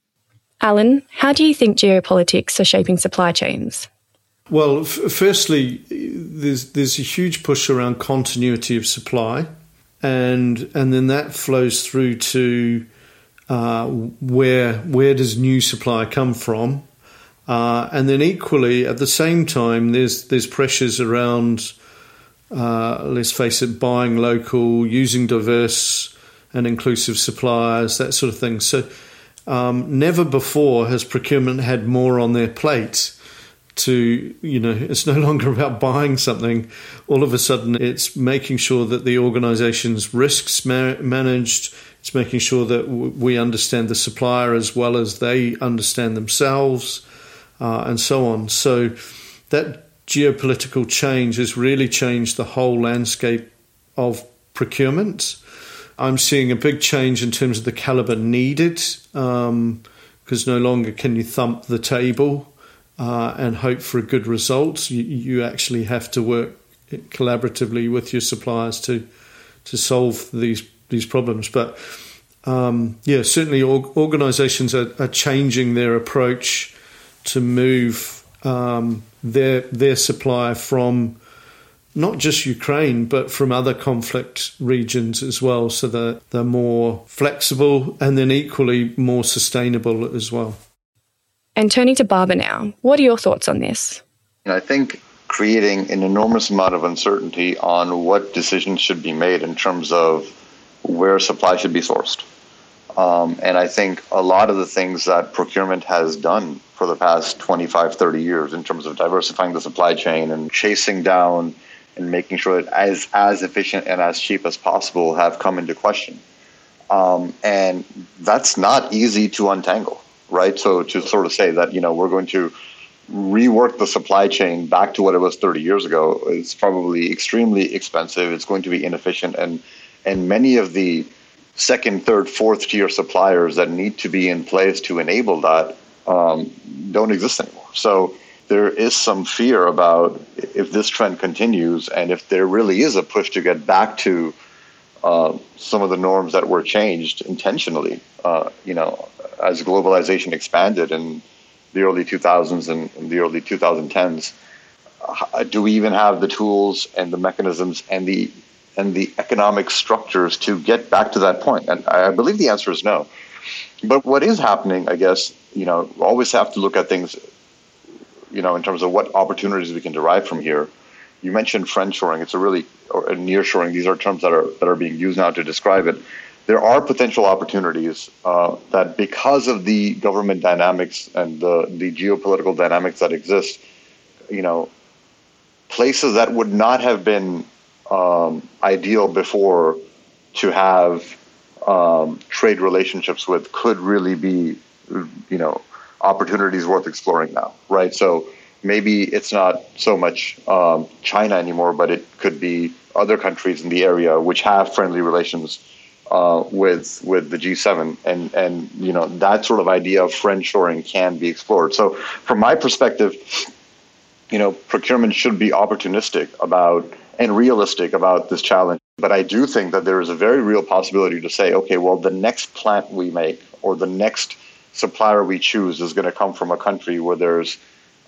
Alan, 0.62 1.02
how 1.10 1.32
do 1.32 1.44
you 1.44 1.54
think 1.54 1.78
geopolitics 1.78 2.60
are 2.60 2.64
shaping 2.64 2.98
supply 2.98 3.32
chains? 3.32 3.88
Well, 4.50 4.80
f- 4.80 5.12
firstly, 5.12 5.82
there's 5.88 6.72
there's 6.72 6.98
a 6.98 7.02
huge 7.02 7.42
push 7.42 7.70
around 7.70 7.98
continuity 7.98 8.76
of 8.76 8.86
supply, 8.86 9.46
and 10.02 10.70
and 10.74 10.92
then 10.92 11.06
that 11.06 11.32
flows 11.32 11.86
through 11.86 12.16
to 12.16 12.86
uh, 13.48 13.86
where 13.86 14.74
where 14.78 15.14
does 15.14 15.38
new 15.38 15.60
supply 15.60 16.04
come 16.04 16.34
from, 16.34 16.82
uh, 17.46 17.88
and 17.92 18.08
then 18.08 18.22
equally 18.22 18.86
at 18.86 18.98
the 18.98 19.06
same 19.06 19.46
time 19.46 19.92
there's 19.92 20.24
there's 20.28 20.48
pressures 20.48 21.00
around 21.00 21.72
uh, 22.50 23.04
let's 23.04 23.30
face 23.32 23.62
it 23.62 23.78
buying 23.78 24.16
local, 24.16 24.86
using 24.86 25.26
diverse 25.26 26.16
and 26.52 26.66
inclusive 26.66 27.16
suppliers, 27.16 27.98
that 27.98 28.12
sort 28.12 28.32
of 28.32 28.38
thing. 28.38 28.58
So 28.58 28.88
um, 29.50 29.98
never 29.98 30.24
before 30.24 30.86
has 30.86 31.02
procurement 31.02 31.60
had 31.60 31.88
more 31.88 32.20
on 32.20 32.34
their 32.34 32.46
plate 32.46 33.12
to 33.74 34.34
you 34.42 34.60
know 34.60 34.70
it's 34.78 35.06
no 35.06 35.14
longer 35.14 35.52
about 35.52 35.80
buying 35.80 36.16
something. 36.16 36.70
All 37.08 37.22
of 37.22 37.34
a 37.34 37.38
sudden 37.38 37.74
it's 37.74 38.16
making 38.16 38.58
sure 38.58 38.86
that 38.86 39.04
the 39.04 39.18
organization's 39.18 40.14
risks 40.14 40.64
ma- 40.64 40.94
managed. 41.00 41.74
It's 41.98 42.14
making 42.14 42.40
sure 42.40 42.64
that 42.64 42.86
w- 42.86 43.10
we 43.10 43.36
understand 43.36 43.88
the 43.88 43.94
supplier 43.94 44.54
as 44.54 44.76
well 44.76 44.96
as 44.96 45.18
they 45.18 45.56
understand 45.56 46.16
themselves 46.16 47.04
uh, 47.60 47.84
and 47.86 48.00
so 48.00 48.26
on. 48.26 48.48
So 48.48 48.90
that 49.50 50.06
geopolitical 50.06 50.88
change 50.88 51.36
has 51.36 51.56
really 51.56 51.88
changed 51.88 52.36
the 52.36 52.44
whole 52.44 52.80
landscape 52.80 53.50
of 53.96 54.24
procurement 54.54 55.36
i'm 56.00 56.18
seeing 56.18 56.50
a 56.50 56.56
big 56.56 56.80
change 56.80 57.22
in 57.22 57.30
terms 57.30 57.58
of 57.58 57.64
the 57.64 57.72
caliber 57.72 58.16
needed 58.16 58.74
because 59.12 59.14
um, 59.14 59.82
no 60.46 60.58
longer 60.58 60.90
can 60.92 61.14
you 61.14 61.22
thump 61.22 61.66
the 61.66 61.78
table 61.78 62.50
uh, 63.00 63.34
and 63.38 63.56
hope 63.56 63.80
for 63.80 63.98
a 63.98 64.02
good 64.02 64.26
result. 64.26 64.90
You, 64.90 65.02
you, 65.02 65.42
actually 65.42 65.84
have 65.84 66.10
to 66.10 66.22
work 66.22 66.52
collaboratively 66.90 67.90
with 67.90 68.12
your 68.12 68.20
suppliers 68.20 68.78
to 68.82 69.08
to 69.64 69.78
solve 69.78 70.30
these 70.32 70.62
these 70.90 71.06
problems. 71.06 71.48
But 71.48 71.78
um, 72.44 72.98
yeah, 73.04 73.22
certainly 73.22 73.62
organisations 73.62 74.74
are, 74.74 74.94
are, 75.02 75.08
changing 75.08 75.74
their 75.74 75.94
approach 75.96 76.74
to 77.24 77.40
move 77.40 78.22
um, 78.44 79.02
their 79.24 79.62
their 79.62 79.96
supply 79.96 80.52
from 80.52 81.19
not 81.94 82.18
just 82.18 82.46
Ukraine, 82.46 83.06
but 83.06 83.30
from 83.30 83.50
other 83.52 83.74
conflict 83.74 84.52
regions 84.60 85.22
as 85.22 85.42
well, 85.42 85.70
so 85.70 85.88
that 85.88 86.20
they're 86.30 86.44
more 86.44 87.02
flexible 87.06 87.96
and 88.00 88.16
then 88.16 88.30
equally 88.30 88.94
more 88.96 89.24
sustainable 89.24 90.14
as 90.14 90.30
well. 90.30 90.56
And 91.56 91.70
turning 91.70 91.96
to 91.96 92.04
Baber 92.04 92.36
now, 92.36 92.72
what 92.82 93.00
are 93.00 93.02
your 93.02 93.18
thoughts 93.18 93.48
on 93.48 93.58
this? 93.58 94.02
I 94.46 94.60
think 94.60 95.00
creating 95.28 95.90
an 95.90 96.02
enormous 96.02 96.50
amount 96.50 96.74
of 96.74 96.84
uncertainty 96.84 97.56
on 97.58 98.04
what 98.04 98.34
decisions 98.34 98.80
should 98.80 99.02
be 99.02 99.12
made 99.12 99.42
in 99.42 99.54
terms 99.54 99.92
of 99.92 100.26
where 100.82 101.18
supply 101.18 101.56
should 101.56 101.72
be 101.72 101.80
sourced. 101.80 102.24
Um, 102.96 103.38
and 103.42 103.56
I 103.56 103.68
think 103.68 104.02
a 104.10 104.22
lot 104.22 104.50
of 104.50 104.56
the 104.56 104.66
things 104.66 105.04
that 105.04 105.32
procurement 105.32 105.84
has 105.84 106.16
done 106.16 106.56
for 106.74 106.86
the 106.86 106.96
past 106.96 107.38
25, 107.38 107.94
30 107.94 108.22
years 108.22 108.52
in 108.52 108.64
terms 108.64 108.86
of 108.86 108.96
diversifying 108.96 109.52
the 109.52 109.60
supply 109.60 109.94
chain 109.94 110.30
and 110.30 110.50
chasing 110.50 111.02
down 111.02 111.54
and 112.00 112.10
making 112.10 112.38
sure 112.38 112.62
that 112.62 112.72
as, 112.72 113.08
as 113.12 113.42
efficient 113.42 113.86
and 113.86 114.00
as 114.00 114.18
cheap 114.18 114.44
as 114.46 114.56
possible 114.56 115.14
have 115.14 115.38
come 115.38 115.58
into 115.58 115.74
question. 115.74 116.18
Um, 116.90 117.32
and 117.44 117.84
that's 118.20 118.56
not 118.56 118.92
easy 118.92 119.28
to 119.30 119.50
untangle 119.50 120.00
right? 120.30 120.58
So 120.58 120.82
to 120.82 121.02
sort 121.02 121.26
of 121.26 121.32
say 121.32 121.50
that 121.50 121.72
you 121.72 121.80
know 121.80 121.92
we're 121.92 122.08
going 122.08 122.26
to 122.26 122.52
rework 123.12 123.78
the 123.78 123.86
supply 123.86 124.28
chain 124.28 124.66
back 124.66 124.94
to 124.94 125.02
what 125.02 125.14
it 125.14 125.18
was 125.18 125.36
30 125.36 125.60
years 125.60 125.84
ago 125.84 126.20
is 126.28 126.54
probably 126.54 127.10
extremely 127.10 127.74
expensive. 127.74 128.32
It's 128.32 128.44
going 128.44 128.62
to 128.62 128.70
be 128.70 128.84
inefficient, 128.84 129.34
and 129.36 129.62
and 130.04 130.28
many 130.28 130.56
of 130.56 130.72
the 130.72 131.04
second, 131.56 132.06
third, 132.06 132.28
fourth 132.28 132.68
tier 132.68 132.88
suppliers 132.88 133.56
that 133.56 133.68
need 133.68 133.98
to 133.98 134.08
be 134.08 134.28
in 134.28 134.44
place 134.44 134.80
to 134.80 134.98
enable 134.98 135.40
that 135.42 135.76
um, 136.06 136.50
don't 136.90 137.10
exist 137.10 137.40
anymore. 137.40 137.68
So 137.74 138.14
there 138.50 138.68
is 138.68 138.96
some 138.96 139.24
fear 139.24 139.64
about 139.66 140.20
if 140.36 140.72
this 140.72 140.88
trend 140.88 141.20
continues 141.20 141.88
and 141.88 142.10
if 142.10 142.28
there 142.28 142.46
really 142.46 142.80
is 142.82 142.96
a 142.96 143.02
push 143.02 143.30
to 143.30 143.40
get 143.40 143.64
back 143.64 143.96
to 143.96 144.34
uh, 145.04 145.38
some 145.56 145.82
of 145.82 145.88
the 145.88 145.96
norms 145.96 146.32
that 146.32 146.48
were 146.48 146.60
changed 146.60 147.22
intentionally. 147.22 148.00
Uh, 148.24 148.50
you 148.64 148.74
know, 148.74 149.08
as 149.42 149.62
globalization 149.62 150.32
expanded 150.32 150.90
in 150.90 151.22
the 151.74 151.82
early 151.82 152.04
2000s 152.04 152.68
and, 152.68 153.08
the 153.08 153.20
early 153.20 153.40
2010s, 153.40 154.32
uh, 155.08 155.44
do 155.44 155.62
we 155.62 155.70
even 155.72 155.92
have 155.92 156.20
the 156.20 156.28
tools 156.28 156.88
and 156.96 157.12
the 157.12 157.16
mechanisms 157.16 157.84
and 157.88 158.06
the 158.06 158.30
and 158.76 158.94
the 158.94 159.12
economic 159.18 159.70
structures 159.70 160.36
to 160.36 160.58
get 160.58 160.90
back 160.90 161.12
to 161.12 161.20
that 161.20 161.40
point? 161.40 161.68
And 161.68 161.86
I 161.86 162.10
believe 162.10 162.38
the 162.38 162.48
answer 162.48 162.72
is 162.72 162.82
no. 162.82 163.06
But 163.84 164.04
what 164.04 164.22
is 164.24 164.38
happening, 164.38 164.88
I 164.88 164.96
guess, 164.96 165.32
you 165.54 165.66
know, 165.66 165.88
always 166.00 166.32
have 166.32 166.52
to 166.54 166.60
look 166.60 166.76
at 166.76 166.88
things, 166.88 167.16
you 168.30 168.42
know, 168.42 168.56
in 168.56 168.62
terms 168.62 168.82
of 168.82 168.90
what 168.90 169.14
opportunities 169.14 169.72
we 169.72 169.80
can 169.80 169.92
derive 169.92 170.26
from 170.26 170.40
here. 170.40 170.68
You 171.22 171.32
mentioned 171.32 171.66
friendshoring; 171.66 172.22
it's 172.22 172.34
a 172.34 172.38
really 172.38 172.64
or 172.90 173.02
nearshoring. 173.08 173.72
These 173.72 173.86
are 173.86 173.96
terms 173.96 174.22
that 174.22 174.32
are 174.32 174.46
that 174.58 174.68
are 174.68 174.76
being 174.76 174.96
used 174.96 175.18
now 175.18 175.30
to 175.30 175.44
describe 175.44 175.86
it 175.86 175.96
there 176.50 176.60
are 176.60 176.80
potential 176.80 177.26
opportunities 177.26 178.10
uh, 178.24 178.56
that 178.72 178.96
because 178.96 179.46
of 179.46 179.64
the 179.64 179.94
government 179.94 180.40
dynamics 180.42 181.08
and 181.14 181.38
the, 181.38 181.66
the 181.70 181.92
geopolitical 181.92 182.56
dynamics 182.56 182.98
that 182.98 183.12
exist, 183.12 183.60
you 184.28 184.42
know, 184.42 184.68
places 185.68 186.14
that 186.14 186.32
would 186.32 186.52
not 186.52 186.80
have 186.80 187.04
been 187.04 187.44
um, 187.88 188.42
ideal 188.64 189.06
before 189.06 189.76
to 190.34 190.50
have 190.50 191.16
um, 191.68 192.18
trade 192.28 192.60
relationships 192.60 193.28
with 193.28 193.52
could 193.52 193.78
really 193.78 194.16
be, 194.16 194.58
you 195.28 195.38
know, 195.38 195.60
opportunities 196.00 196.66
worth 196.66 196.86
exploring 196.86 197.32
now, 197.32 197.52
right? 197.68 197.94
So 197.94 198.26
maybe 198.62 199.04
it's 199.04 199.32
not 199.32 199.62
so 199.76 199.96
much 199.96 200.38
um, 200.48 200.86
China 201.02 201.36
anymore, 201.36 201.72
but 201.72 201.90
it 201.90 202.04
could 202.18 202.40
be 202.40 202.72
other 202.96 203.16
countries 203.16 203.62
in 203.62 203.68
the 203.68 203.84
area 203.84 204.20
which 204.20 204.42
have 204.42 204.74
friendly 204.74 205.00
relations 205.00 205.58
uh, 206.10 206.42
with 206.50 207.00
with 207.04 207.30
the 207.30 207.38
G7, 207.38 207.96
and 208.04 208.34
and 208.34 208.70
you 208.72 208.92
know 208.92 209.06
that 209.06 209.44
sort 209.44 209.60
of 209.60 209.68
idea 209.68 210.02
of 210.02 210.10
friendshoring 210.10 210.84
can 210.84 211.18
be 211.18 211.28
explored. 211.28 211.72
So 211.72 211.94
from 211.94 212.40
my 212.40 212.56
perspective, 212.56 213.14
you 214.30 214.38
know, 214.38 214.52
procurement 214.52 215.14
should 215.14 215.38
be 215.38 215.50
opportunistic 215.50 216.28
about 216.40 216.92
and 217.18 217.36
realistic 217.36 217.92
about 217.92 218.28
this 218.28 218.42
challenge. 218.42 218.80
But 218.98 219.12
I 219.12 219.22
do 219.22 219.46
think 219.46 219.72
that 219.72 219.84
there 219.84 220.00
is 220.00 220.08
a 220.08 220.14
very 220.14 220.40
real 220.40 220.62
possibility 220.62 221.20
to 221.20 221.30
say, 221.30 221.52
okay, 221.52 221.76
well, 221.76 221.96
the 221.96 222.10
next 222.10 222.54
plant 222.54 222.90
we 222.90 223.10
make 223.10 223.42
or 223.62 223.76
the 223.76 223.86
next 223.86 224.36
supplier 224.72 225.24
we 225.24 225.38
choose 225.38 225.80
is 225.80 225.92
going 225.92 226.04
to 226.04 226.12
come 226.12 226.32
from 226.32 226.50
a 226.50 226.56
country 226.56 227.00
where 227.00 227.16
there's 227.16 227.58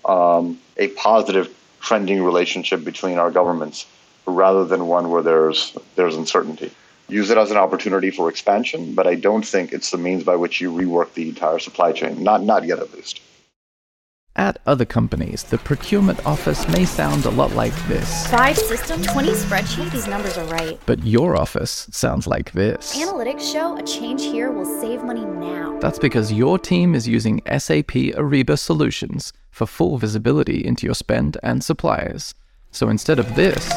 um, 0.05 0.59
a 0.77 0.87
positive 0.89 1.53
trending 1.81 2.23
relationship 2.23 2.83
between 2.83 3.17
our 3.17 3.31
governments 3.31 3.85
rather 4.25 4.65
than 4.65 4.87
one 4.87 5.09
where 5.09 5.21
there's 5.21 5.77
there's 5.95 6.15
uncertainty 6.15 6.71
use 7.09 7.29
it 7.29 7.37
as 7.37 7.51
an 7.51 7.57
opportunity 7.57 8.11
for 8.11 8.29
expansion, 8.29 8.93
but 8.93 9.07
I 9.07 9.15
don't 9.15 9.45
think 9.45 9.73
it's 9.73 9.91
the 9.91 9.97
means 9.97 10.23
by 10.23 10.35
which 10.35 10.61
you 10.61 10.71
rework 10.71 11.13
the 11.13 11.29
entire 11.29 11.59
supply 11.59 11.91
chain. 11.91 12.23
Not 12.23 12.43
not 12.43 12.65
yet 12.65 12.79
at 12.79 12.93
least. 12.93 13.21
At 14.35 14.57
other 14.65 14.85
companies, 14.85 15.43
the 15.43 15.59
procurement 15.59 16.25
office 16.25 16.67
may 16.67 16.85
sound 16.85 17.25
a 17.25 17.29
lot 17.29 17.51
like 17.51 17.75
this. 17.87 18.25
Five 18.27 18.57
systems, 18.57 19.05
20 19.05 19.29
spreadsheets, 19.29 19.91
these 19.91 20.07
numbers 20.07 20.39
are 20.39 20.45
right. 20.45 20.79
But 20.87 21.03
your 21.05 21.35
office 21.37 21.87
sounds 21.91 22.25
like 22.25 22.51
this. 22.51 22.97
Analytics 22.97 23.53
show 23.53 23.77
a 23.77 23.83
change 23.83 24.23
here 24.23 24.49
will 24.51 24.65
save 24.81 25.03
money 25.03 25.23
now. 25.23 25.77
That's 25.79 25.99
because 25.99 26.33
your 26.33 26.57
team 26.57 26.95
is 26.95 27.07
using 27.07 27.41
SAP 27.45 27.93
Ariba 28.15 28.57
solutions 28.57 29.33
for 29.51 29.67
full 29.67 29.99
visibility 29.99 30.65
into 30.65 30.87
your 30.87 30.95
spend 30.95 31.37
and 31.43 31.63
suppliers. 31.63 32.33
So 32.71 32.89
instead 32.89 33.19
of 33.19 33.35
this, 33.35 33.69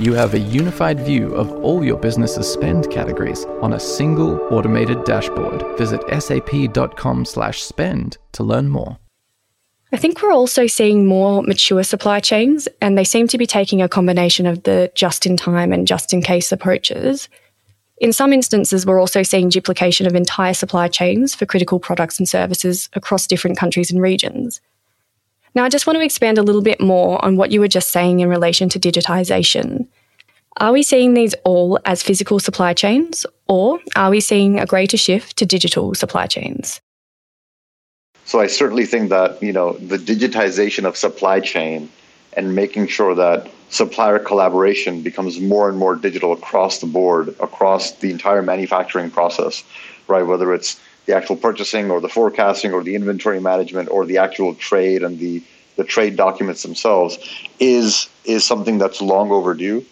you 0.00 0.14
have 0.14 0.34
a 0.34 0.40
unified 0.40 0.98
view 0.98 1.32
of 1.36 1.52
all 1.62 1.84
your 1.84 1.98
business's 1.98 2.52
spend 2.52 2.90
categories 2.90 3.44
on 3.62 3.74
a 3.74 3.80
single 3.80 4.40
automated 4.52 5.04
dashboard. 5.04 5.62
Visit 5.78 6.00
sap.com/spend 6.20 8.18
to 8.32 8.42
learn 8.42 8.68
more. 8.68 8.98
I 9.94 9.96
think 9.96 10.20
we're 10.20 10.32
also 10.32 10.66
seeing 10.66 11.06
more 11.06 11.44
mature 11.44 11.84
supply 11.84 12.18
chains, 12.18 12.66
and 12.80 12.98
they 12.98 13.04
seem 13.04 13.28
to 13.28 13.38
be 13.38 13.46
taking 13.46 13.80
a 13.80 13.88
combination 13.88 14.44
of 14.44 14.64
the 14.64 14.90
just 14.96 15.24
in 15.24 15.36
time 15.36 15.72
and 15.72 15.86
just 15.86 16.12
in 16.12 16.20
case 16.20 16.50
approaches. 16.50 17.28
In 17.98 18.12
some 18.12 18.32
instances, 18.32 18.84
we're 18.84 18.98
also 18.98 19.22
seeing 19.22 19.50
duplication 19.50 20.08
of 20.08 20.16
entire 20.16 20.52
supply 20.52 20.88
chains 20.88 21.36
for 21.36 21.46
critical 21.46 21.78
products 21.78 22.18
and 22.18 22.28
services 22.28 22.88
across 22.94 23.28
different 23.28 23.56
countries 23.56 23.92
and 23.92 24.02
regions. 24.02 24.60
Now, 25.54 25.62
I 25.62 25.68
just 25.68 25.86
want 25.86 25.96
to 25.96 26.04
expand 26.04 26.38
a 26.38 26.42
little 26.42 26.60
bit 26.60 26.80
more 26.80 27.24
on 27.24 27.36
what 27.36 27.52
you 27.52 27.60
were 27.60 27.68
just 27.68 27.92
saying 27.92 28.18
in 28.18 28.28
relation 28.28 28.68
to 28.70 28.80
digitisation. 28.80 29.86
Are 30.56 30.72
we 30.72 30.82
seeing 30.82 31.14
these 31.14 31.34
all 31.44 31.78
as 31.84 32.02
physical 32.02 32.40
supply 32.40 32.74
chains, 32.74 33.26
or 33.46 33.78
are 33.94 34.10
we 34.10 34.18
seeing 34.18 34.58
a 34.58 34.66
greater 34.66 34.96
shift 34.96 35.36
to 35.36 35.46
digital 35.46 35.94
supply 35.94 36.26
chains? 36.26 36.80
So 38.24 38.40
I 38.40 38.46
certainly 38.46 38.86
think 38.86 39.10
that 39.10 39.42
you 39.42 39.52
know 39.52 39.74
the 39.74 39.98
digitization 39.98 40.84
of 40.84 40.96
supply 40.96 41.40
chain 41.40 41.90
and 42.36 42.54
making 42.54 42.88
sure 42.88 43.14
that 43.14 43.48
supplier 43.68 44.18
collaboration 44.18 45.02
becomes 45.02 45.40
more 45.40 45.68
and 45.68 45.78
more 45.78 45.96
digital 45.96 46.32
across 46.32 46.78
the 46.78 46.86
board, 46.86 47.28
across 47.40 47.92
the 47.92 48.10
entire 48.10 48.42
manufacturing 48.42 49.10
process, 49.10 49.64
right? 50.08 50.22
Whether 50.22 50.52
it's 50.54 50.80
the 51.06 51.14
actual 51.14 51.36
purchasing 51.36 51.90
or 51.90 52.00
the 52.00 52.08
forecasting 52.08 52.72
or 52.72 52.82
the 52.82 52.94
inventory 52.94 53.40
management 53.40 53.88
or 53.90 54.06
the 54.06 54.18
actual 54.18 54.54
trade 54.54 55.02
and 55.02 55.18
the, 55.18 55.42
the 55.76 55.84
trade 55.84 56.16
documents 56.16 56.62
themselves 56.62 57.18
is 57.60 58.08
is 58.24 58.44
something 58.44 58.78
that's 58.78 59.02
long 59.02 59.30
overdue. 59.30 59.84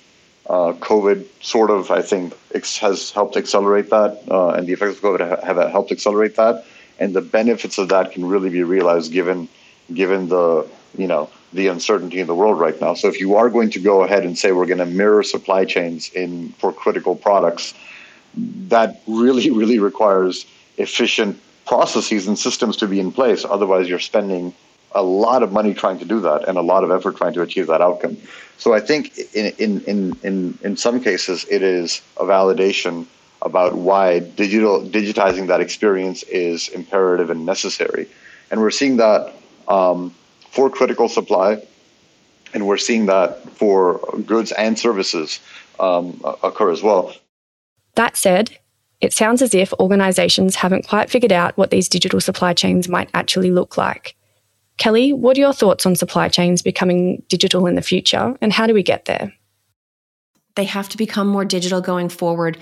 Uh, 0.49 0.73
COVID 0.75 1.25
sort 1.41 1.71
of, 1.71 1.91
I 1.91 2.03
think, 2.03 2.35
ex- 2.55 2.79
has 2.79 3.11
helped 3.11 3.37
accelerate 3.37 3.91
that, 3.91 4.23
uh, 4.29 4.49
and 4.51 4.67
the 4.67 4.73
effects 4.73 4.97
of 4.97 5.03
COVID 5.03 5.21
have, 5.21 5.43
have 5.43 5.71
helped 5.71 5.93
accelerate 5.93 6.35
that. 6.37 6.65
And 7.03 7.15
the 7.15 7.21
benefits 7.21 7.79
of 7.79 7.89
that 7.89 8.13
can 8.13 8.25
really 8.25 8.49
be 8.49 8.63
realized 8.63 9.11
given 9.11 9.49
given 9.93 10.29
the 10.29 10.69
you 10.97 11.09
know 11.09 11.29
the 11.53 11.67
uncertainty 11.67 12.21
in 12.21 12.29
the 12.29 12.35
world 12.35 12.61
right 12.61 12.81
now. 12.81 12.95
So 12.95 13.09
if 13.09 13.19
you 13.19 13.35
are 13.35 13.51
going 13.51 13.71
to 13.71 13.81
go 13.81 14.05
ahead 14.05 14.25
and 14.25 14.39
say 14.39 14.53
we're 14.53 14.67
going 14.67 14.79
to 14.87 14.87
mirror 14.87 15.25
supply 15.25 15.65
chains 15.65 16.11
in 16.13 16.51
for 16.61 16.73
critical 16.73 17.17
products, 17.17 17.75
that 18.69 19.03
really 19.09 19.51
really 19.61 19.81
requires 19.81 20.47
efficient 20.79 21.41
processes 21.67 22.29
and 22.29 22.39
systems 22.39 22.77
to 22.77 22.87
be 22.87 23.01
in 23.01 23.11
place. 23.11 23.45
Otherwise, 23.45 23.89
you're 23.89 24.07
spending 24.13 24.55
a 24.93 25.03
lot 25.03 25.43
of 25.43 25.51
money 25.51 25.75
trying 25.75 25.99
to 25.99 26.05
do 26.05 26.21
that 26.21 26.47
and 26.47 26.57
a 26.57 26.63
lot 26.63 26.85
of 26.85 26.93
effort 26.93 27.17
trying 27.17 27.33
to 27.33 27.43
achieve 27.43 27.67
that 27.67 27.81
outcome. 27.81 28.17
So 28.59 28.75
I 28.75 28.81
think 28.89 29.19
in 29.35 29.47
in 29.59 29.81
in 29.93 29.99
in, 30.23 30.59
in 30.63 30.77
some 30.77 31.03
cases 31.03 31.47
it 31.51 31.63
is 31.63 32.01
a 32.17 32.25
validation 32.25 33.07
about 33.43 33.75
why 33.75 34.21
digital 34.21 34.81
digitizing 34.83 35.47
that 35.49 35.61
experience 35.61 36.23
is 36.25 36.69
imperative 36.69 37.31
and 37.31 37.45
necessary, 37.45 38.09
and 38.51 38.61
we're 38.61 38.71
seeing 38.71 38.97
that 38.97 39.33
um, 39.69 40.15
for 40.51 40.71
critical 40.71 41.09
supply, 41.09 41.63
and 42.55 42.67
we're 42.67 42.79
seeing 42.79 43.07
that 43.07 43.49
for 43.51 43.99
goods 44.27 44.53
and 44.53 44.79
services 44.79 45.41
um, 45.81 46.21
occur 46.43 46.71
as 46.71 46.83
well. 46.83 47.15
That 47.95 48.17
said, 48.17 48.59
it 49.01 49.13
sounds 49.13 49.43
as 49.43 49.55
if 49.55 49.73
organisations 49.75 50.57
haven't 50.57 50.87
quite 50.87 51.11
figured 51.11 51.33
out 51.33 51.57
what 51.57 51.71
these 51.71 51.89
digital 51.89 52.21
supply 52.21 52.55
chains 52.55 52.89
might 52.89 53.11
actually 53.15 53.51
look 53.51 53.77
like. 53.77 54.15
Kelly, 54.79 55.13
what 55.13 55.37
are 55.37 55.41
your 55.41 55.53
thoughts 55.53 55.85
on 55.85 55.97
supply 55.97 56.29
chains 56.29 56.63
becoming 56.63 57.23
digital 57.29 57.67
in 57.67 57.75
the 57.75 57.83
future, 57.83 58.37
and 58.41 58.53
how 58.53 58.67
do 58.67 58.75
we 58.75 58.83
get 58.83 59.05
there? 59.05 59.33
They 60.55 60.65
have 60.65 60.89
to 60.91 60.97
become 60.97 61.29
more 61.29 61.45
digital 61.45 61.81
going 61.81 62.09
forward. 62.09 62.59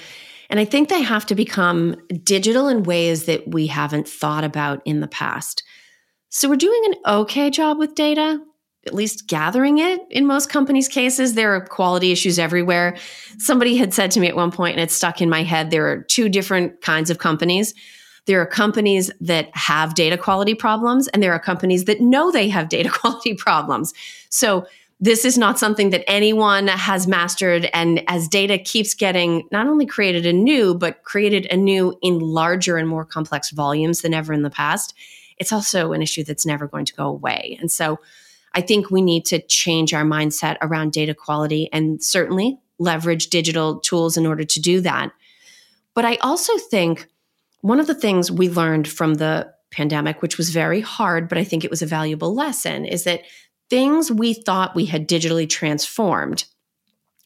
And 0.50 0.58
I 0.58 0.64
think 0.64 0.88
they 0.88 1.02
have 1.02 1.24
to 1.26 1.34
become 1.36 1.96
digital 2.24 2.68
in 2.68 2.82
ways 2.82 3.24
that 3.26 3.48
we 3.48 3.68
haven't 3.68 4.08
thought 4.08 4.42
about 4.42 4.82
in 4.84 5.00
the 5.00 5.08
past. 5.08 5.62
So 6.28 6.48
we're 6.48 6.56
doing 6.56 6.82
an 6.86 7.14
okay 7.18 7.50
job 7.50 7.78
with 7.78 7.94
data, 7.94 8.40
at 8.86 8.94
least 8.94 9.28
gathering 9.28 9.78
it 9.78 10.00
in 10.10 10.26
most 10.26 10.50
companies' 10.50 10.88
cases. 10.88 11.34
There 11.34 11.54
are 11.54 11.64
quality 11.64 12.10
issues 12.10 12.38
everywhere. 12.38 12.96
Somebody 13.38 13.76
had 13.76 13.94
said 13.94 14.10
to 14.12 14.20
me 14.20 14.26
at 14.26 14.36
one 14.36 14.50
point, 14.50 14.76
and 14.76 14.82
it 14.82 14.90
stuck 14.90 15.22
in 15.22 15.30
my 15.30 15.44
head 15.44 15.70
there 15.70 15.86
are 15.86 16.02
two 16.02 16.28
different 16.28 16.80
kinds 16.82 17.10
of 17.10 17.18
companies. 17.18 17.72
There 18.26 18.40
are 18.40 18.46
companies 18.46 19.10
that 19.20 19.54
have 19.54 19.94
data 19.94 20.18
quality 20.18 20.54
problems, 20.54 21.08
and 21.08 21.22
there 21.22 21.32
are 21.32 21.40
companies 21.40 21.84
that 21.84 22.00
know 22.00 22.30
they 22.30 22.48
have 22.48 22.68
data 22.68 22.90
quality 22.92 23.34
problems. 23.34 23.94
So, 24.30 24.66
this 25.00 25.24
is 25.24 25.38
not 25.38 25.58
something 25.58 25.90
that 25.90 26.04
anyone 26.06 26.68
has 26.68 27.06
mastered. 27.06 27.68
And 27.72 28.04
as 28.06 28.28
data 28.28 28.58
keeps 28.58 28.94
getting 28.94 29.48
not 29.50 29.66
only 29.66 29.86
created 29.86 30.26
anew, 30.26 30.74
but 30.74 31.02
created 31.04 31.46
anew 31.50 31.96
in 32.02 32.18
larger 32.18 32.76
and 32.76 32.86
more 32.86 33.06
complex 33.06 33.50
volumes 33.50 34.02
than 34.02 34.12
ever 34.12 34.32
in 34.32 34.42
the 34.42 34.50
past, 34.50 34.94
it's 35.38 35.52
also 35.52 35.92
an 35.92 36.02
issue 36.02 36.22
that's 36.22 36.44
never 36.44 36.68
going 36.68 36.84
to 36.84 36.94
go 36.94 37.06
away. 37.06 37.56
And 37.60 37.70
so, 37.70 37.98
I 38.52 38.60
think 38.60 38.90
we 38.90 39.00
need 39.00 39.24
to 39.26 39.40
change 39.40 39.94
our 39.94 40.04
mindset 40.04 40.56
around 40.60 40.92
data 40.92 41.14
quality 41.14 41.68
and 41.72 42.02
certainly 42.02 42.58
leverage 42.78 43.28
digital 43.28 43.78
tools 43.78 44.16
in 44.16 44.26
order 44.26 44.44
to 44.44 44.60
do 44.60 44.80
that. 44.80 45.12
But 45.94 46.04
I 46.04 46.16
also 46.16 46.56
think 46.56 47.06
one 47.60 47.78
of 47.78 47.86
the 47.86 47.94
things 47.94 48.30
we 48.30 48.48
learned 48.48 48.88
from 48.88 49.14
the 49.14 49.52
pandemic, 49.70 50.20
which 50.20 50.36
was 50.36 50.50
very 50.50 50.80
hard, 50.80 51.28
but 51.28 51.38
I 51.38 51.44
think 51.44 51.64
it 51.64 51.70
was 51.70 51.82
a 51.82 51.86
valuable 51.86 52.34
lesson, 52.34 52.84
is 52.84 53.04
that 53.04 53.22
things 53.70 54.10
we 54.10 54.34
thought 54.34 54.74
we 54.74 54.84
had 54.84 55.08
digitally 55.08 55.48
transformed 55.48 56.44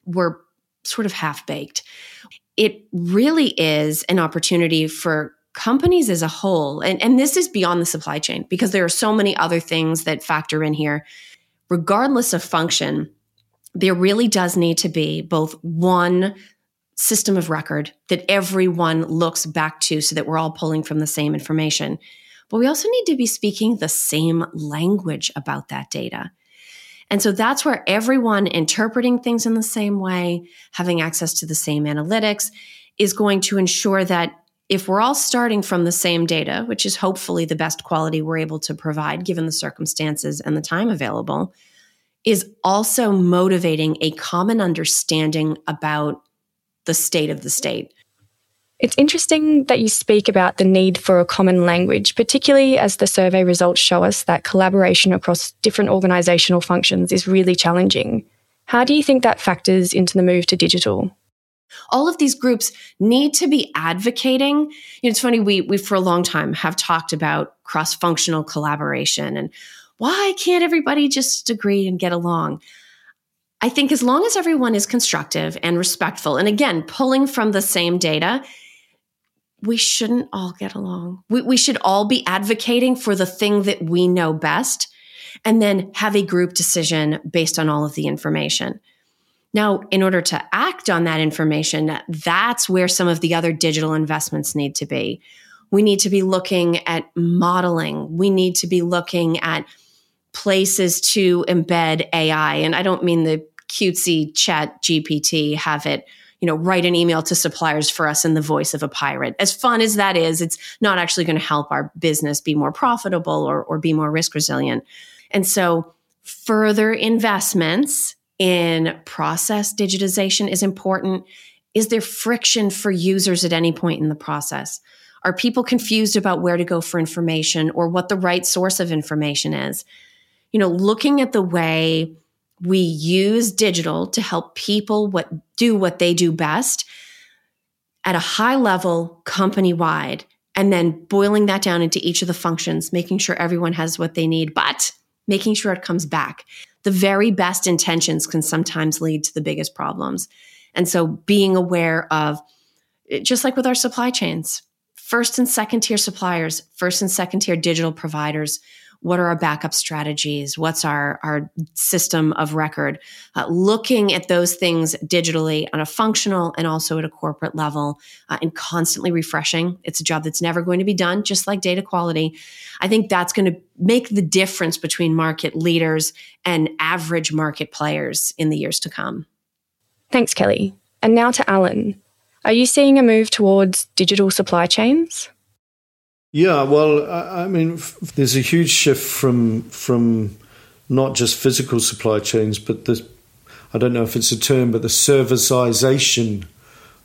were 0.05 0.41
sort 0.85 1.07
of 1.07 1.13
half 1.13 1.47
baked. 1.47 1.83
It 2.57 2.87
really 2.93 3.49
is 3.59 4.05
an 4.05 4.19
opportunity 4.19 4.87
for 4.87 5.35
companies 5.55 6.11
as 6.11 6.23
a 6.23 6.29
whole, 6.29 6.81
and, 6.81 7.03
and 7.03 7.19
this 7.19 7.37
is 7.37 7.49
beyond 7.49 7.81
the 7.81 7.87
supply 7.87 8.19
chain 8.19 8.47
because 8.49 8.73
there 8.73 8.85
are 8.85 8.89
so 8.91 9.13
many 9.13 9.37
other 9.37 9.61
things 9.61 10.05
that 10.05 10.23
factor 10.23 10.63
in 10.63 10.75
here. 10.75 11.07
Regardless 11.71 12.33
of 12.33 12.43
function, 12.43 13.11
there 13.75 13.95
really 13.95 14.29
does 14.29 14.57
need 14.57 14.79
to 14.79 14.89
be 14.89 15.23
both 15.23 15.53
one 15.63 16.35
system 16.97 17.37
of 17.37 17.51
record 17.51 17.93
that 18.09 18.31
everyone 18.31 19.05
looks 19.05 19.47
back 19.47 19.81
to 19.81 20.01
so 20.01 20.15
that 20.15 20.27
we're 20.27 20.39
all 20.39 20.53
pulling 20.53 20.83
from 20.83 21.01
the 21.01 21.07
same 21.07 21.35
information. 21.35 21.99
But 22.55 22.61
we 22.61 22.69
also 22.69 22.89
need 22.89 23.07
to 23.07 23.17
be 23.17 23.27
speaking 23.27 23.79
the 23.79 23.89
same 23.89 24.47
language 24.53 25.29
about 25.35 25.71
that 25.71 25.91
data. 25.91 26.31
And 27.11 27.21
so 27.21 27.33
that's 27.33 27.65
where 27.65 27.83
everyone 27.89 28.47
interpreting 28.47 29.19
things 29.19 29.45
in 29.45 29.55
the 29.55 29.63
same 29.65 29.99
way, 29.99 30.47
having 30.71 31.01
access 31.01 31.35
to 31.41 31.47
the 31.47 31.57
same 31.57 31.83
analytics, 31.83 32.53
is 32.97 33.13
going 33.13 33.41
to 33.41 33.59
ensure 33.59 34.05
that 34.05 34.37
if 34.69 34.87
we're 34.87 35.01
all 35.01 35.17
starting 35.17 35.63
from 35.63 35.83
the 35.83 35.91
same 35.91 36.27
data, 36.27 36.63
which 36.69 36.87
is 36.87 36.95
hopefully 36.95 37.45
the 37.45 37.57
best 37.57 37.83
quality 37.83 38.23
we're 38.23 38.39
able 38.39 38.61
to 38.61 38.73
provide 38.73 39.25
given 39.25 39.47
the 39.47 39.51
circumstances 39.51 40.41
and 40.41 40.57
the 40.57 40.63
time 40.63 40.91
available, 40.91 41.53
is 42.25 42.49
also 42.63 43.11
motivating 43.11 43.97
a 44.01 44.13
common 44.13 44.61
understanding 44.61 45.59
about 45.67 46.23
the 46.85 46.95
state 46.95 47.31
of 47.31 47.41
the 47.41 47.51
state. 47.51 47.93
It's 48.85 48.95
interesting 48.99 49.65
that 49.65 49.81
you 49.81 49.89
speak 49.89 50.29
about 50.29 50.59
the 50.59 50.65
need 50.67 50.99
for 50.99 51.19
a 51.19 51.25
common 51.25 51.65
language, 51.65 52.15
particularly 52.17 52.77
as 52.77 52.99
the 52.99 53.07
survey 53.07 53.43
results 53.43 53.81
show 53.81 54.05
us 54.05 54.25
that 54.25 54.45
collaboration 54.45 55.15
across 55.15 55.53
different 55.63 55.89
organisational 55.89 56.63
functions 56.63 57.11
is 57.11 57.27
really 57.27 57.55
challenging. 57.55 58.27
How 58.67 58.85
do 58.85 58.93
you 58.93 59.03
think 59.03 59.23
that 59.23 59.41
factors 59.41 59.95
into 59.95 60.19
the 60.19 60.23
move 60.23 60.45
to 60.49 60.57
digital? 60.57 61.17
all 61.91 62.09
of 62.09 62.19
these 62.19 62.35
groups 62.35 62.73
need 63.01 63.33
to 63.35 63.49
be 63.49 63.73
advocating. 63.75 64.59
You 64.59 65.09
know, 65.09 65.11
it's 65.11 65.21
funny, 65.21 65.41
we, 65.41 65.63
we 65.63 65.79
for 65.79 65.95
a 65.95 66.01
long 66.01 66.23
time 66.23 66.53
have 66.53 66.77
talked 66.77 67.13
about 67.13 67.55
cross 67.65 67.95
functional 67.95 68.45
collaboration 68.45 69.37
and 69.37 69.51
why 69.97 70.35
can't 70.39 70.63
everybody 70.63 71.09
just 71.09 71.49
agree 71.49 71.89
and 71.89 71.99
get 71.99 72.13
along? 72.13 72.61
I 73.61 73.71
think 73.71 73.93
as 73.93 74.03
long 74.03 74.27
as 74.27 74.37
everyone 74.37 74.75
is 74.75 74.85
constructive 74.85 75.57
and 75.63 75.79
respectful, 75.79 76.37
and 76.37 76.47
again, 76.47 76.83
pulling 76.83 77.27
from 77.27 77.53
the 77.53 77.63
same 77.63 77.97
data, 77.97 78.45
we 79.65 79.77
shouldn't 79.77 80.29
all 80.33 80.53
get 80.59 80.75
along. 80.75 81.23
We, 81.29 81.43
we 81.43 81.57
should 81.57 81.79
all 81.83 82.07
be 82.07 82.27
advocating 82.27 82.97
for 82.97 83.15
the 83.15 83.27
thing 83.27 83.63
that 83.63 83.83
we 83.83 84.09
know 84.09 84.33
best 84.33 84.89
and 85.45 85.61
then 85.61 85.91
have 85.95 86.15
a 86.15 86.23
group 86.23 86.55
decision 86.55 87.21
based 87.29 87.59
on 87.59 87.69
all 87.69 87.85
of 87.85 87.95
the 87.95 88.07
information. 88.07 88.81
Now, 89.53 89.83
in 89.91 90.03
order 90.03 90.21
to 90.21 90.45
act 90.53 90.91
on 90.91 91.05
that 91.05 91.21
information, 91.21 91.99
that's 92.09 92.69
where 92.69 92.89
some 92.89 93.09
of 93.09 93.21
the 93.21 93.35
other 93.35 93.53
digital 93.53 93.95
investments 93.95 94.55
need 94.55 94.75
to 94.77 94.87
be. 94.87 95.21
We 95.71 95.83
need 95.83 96.01
to 96.01 96.11
be 96.11 96.23
looking 96.23 96.87
at 96.87 97.09
modeling. 97.15 98.17
We 98.17 98.31
need 98.31 98.57
to 98.57 98.67
be 98.67 98.83
looking 98.83 99.39
at 99.41 99.65
places 100.33 101.01
to 101.13 101.45
embed 101.49 102.09
AI. 102.13 102.57
And 102.57 102.75
I 102.75 102.83
don't 102.83 103.05
mean 103.05 103.25
the 103.25 103.47
cutesy 103.69 104.33
ChatGPT, 104.33 105.55
have 105.57 105.87
it, 105.87 106.05
you 106.45 106.47
know, 106.47 106.57
write 106.57 106.85
an 106.85 106.95
email 106.95 107.23
to 107.23 107.35
suppliers 107.35 107.89
for 107.89 108.07
us 108.07 108.27
in 108.27 108.35
the 108.35 108.41
voice 108.43 108.75
of 108.75 108.83
a 108.83 108.89
pirate. 108.89 109.35
As 109.39 109.51
fun 109.51 109.81
as 109.81 109.95
that 109.95 110.15
is, 110.15 110.43
it's 110.43 110.59
not 110.79 110.99
actually 110.99 111.25
going 111.25 111.39
to 111.39 111.43
help 111.43 111.73
our 111.73 111.91
business 111.99 112.39
be 112.43 112.55
more 112.55 112.71
profitable 112.71 113.47
or, 113.47 113.65
or 113.65 113.79
be 113.79 113.95
more 113.95 114.11
risk 114.11 114.35
resilient. 114.35 114.85
And 115.31 115.47
so 115.47 115.95
further 116.23 116.93
investments 116.93 118.15
in 118.39 118.95
process 119.07 119.73
digitization 119.73 120.51
is 120.51 120.63
important. 120.63 121.25
Is 121.73 121.89
there 121.89 122.03
friction 122.03 122.69
for 122.69 122.91
users 122.91 123.43
at 123.47 123.55
any 123.55 123.73
point 123.73 124.03
in 124.03 124.11
the 124.11 124.15
process? 124.15 124.83
Are 125.23 125.33
people 125.33 125.65
confused 125.65 126.15
about 126.15 126.43
where 126.43 126.59
to 126.59 126.65
go 126.65 126.83
for 126.83 127.01
information 127.01 127.71
or 127.71 127.89
what 127.89 128.11
the 128.11 128.17
right 128.17 128.45
source 128.45 128.81
of 128.81 128.93
information 128.93 129.55
is? 129.55 129.87
You 130.53 130.61
know, 130.61 130.69
looking 130.69 131.23
at 131.23 131.33
the 131.33 131.41
way 131.41 132.13
we 132.61 132.79
use 132.79 133.53
digital 133.53 134.07
to 134.09 134.23
help 134.23 134.55
people 134.55 135.09
what 135.09 135.29
do 135.57 135.77
what 135.77 135.99
they 135.99 136.15
do 136.15 136.33
best. 136.33 136.85
at 138.07 138.15
a 138.15 138.19
high 138.19 138.55
level, 138.57 139.23
company 139.25 139.73
wide, 139.73 140.27
and 140.55 140.71
then 140.71 141.05
boiling 141.07 141.47
that 141.47 141.63
down 141.63 141.81
into 141.81 141.99
each 142.03 142.21
of 142.21 142.29
the 142.29 142.35
functions, 142.35 142.93
making 142.93 143.17
sure 143.17 143.35
everyone 143.37 143.73
has 143.73 143.99
what 143.99 144.15
they 144.15 144.27
need, 144.27 144.53
but 144.53 144.93
making 145.27 145.55
sure 145.55 145.73
it 145.73 145.83
comes 145.83 146.05
back. 146.05 146.45
The 146.83 146.91
very 146.91 147.31
best 147.31 147.67
intentions 147.67 148.27
can 148.27 148.43
sometimes 148.43 149.01
lead 149.01 149.25
to 149.25 149.33
the 149.35 149.41
biggest 149.41 149.75
problems. 149.75 150.29
And 150.75 150.87
so 150.89 151.07
being 151.07 151.57
aware 151.57 152.13
of, 152.13 152.39
eh, 153.11 153.21
just 153.21 153.43
like 153.43 153.57
with 153.57 153.67
our 153.67 153.75
supply 153.75 154.11
chains, 154.11 154.63
first 154.95 155.39
and 155.39 155.49
second 155.49 155.81
tier 155.81 155.97
suppliers, 155.97 156.63
first 156.75 157.01
and 157.01 157.11
second 157.11 157.41
tier 157.41 157.57
digital 157.57 157.93
providers, 157.93 158.61
what 159.05 159.21
are 159.21 159.27
our 159.27 159.37
backup 159.37 159.75
strategies? 159.75 160.57
What's 160.57 160.83
our 160.83 161.21
our 161.23 161.51
system 161.75 162.33
of 162.33 162.55
record? 162.55 162.99
Uh, 163.35 163.47
looking 163.51 164.15
at 164.15 164.29
those 164.29 164.55
things 164.55 164.97
digitally 165.05 165.69
on 165.75 165.81
a 165.81 165.85
functional 165.85 166.55
and 166.57 166.67
also 166.67 166.99
at 166.99 167.05
a 167.05 167.11
corporate 167.11 167.55
level 167.55 168.01
uh, 168.31 168.39
and 168.41 168.55
constantly 168.55 169.13
refreshing. 169.13 169.79
It's 169.85 170.01
a 170.01 170.05
job 170.05 170.25
that's 170.25 170.41
never 170.41 170.63
going 170.63 170.79
to 170.79 170.87
be 170.87 170.95
done 170.95 171.23
just 171.23 171.47
like 171.47 171.61
data 171.61 171.83
quality. 171.83 172.39
I 172.81 172.89
think 172.89 173.11
that's 173.11 173.35
going 173.35 173.53
to 173.53 173.61
make 173.79 174.09
the 174.09 174.23
difference 174.23 174.79
between 174.79 175.15
market 175.15 175.55
leaders 175.55 176.15
and 176.47 176.71
average 176.81 177.31
market 177.31 177.73
players 177.73 178.33
in 178.39 178.49
the 178.49 178.57
years 178.57 178.81
to 178.81 178.89
come. 178.89 179.27
Thanks 180.13 180.33
kelly. 180.33 180.75
And 181.03 181.15
now 181.15 181.31
to 181.31 181.51
alan. 181.51 182.01
Are 182.47 182.53
you 182.53 182.65
seeing 182.65 182.99
a 182.99 183.03
move 183.03 183.29
towards 183.29 183.85
digital 183.97 184.31
supply 184.31 184.65
chains 184.65 185.29
yeah, 186.35 186.65
well, 186.65 187.09
I, 187.09 187.45
I 187.45 187.47
mean, 187.47 187.75
f- 187.75 187.97
there's 188.17 188.35
a 188.35 188.41
huge 188.41 188.69
shift 188.69 189.05
from 189.07 189.63
from 189.71 190.37
not 190.89 191.15
just 191.15 191.39
physical 191.39 191.79
supply 191.79 192.19
chains, 192.19 192.59
but 192.59 192.87
the 192.87 193.07
I 193.73 193.79
don't 193.79 193.93
know 193.93 194.03
if 194.03 194.17
it's 194.17 194.33
a 194.33 194.41
term, 194.41 194.73
but 194.73 194.83
the 194.83 194.89
servicization 194.89 196.47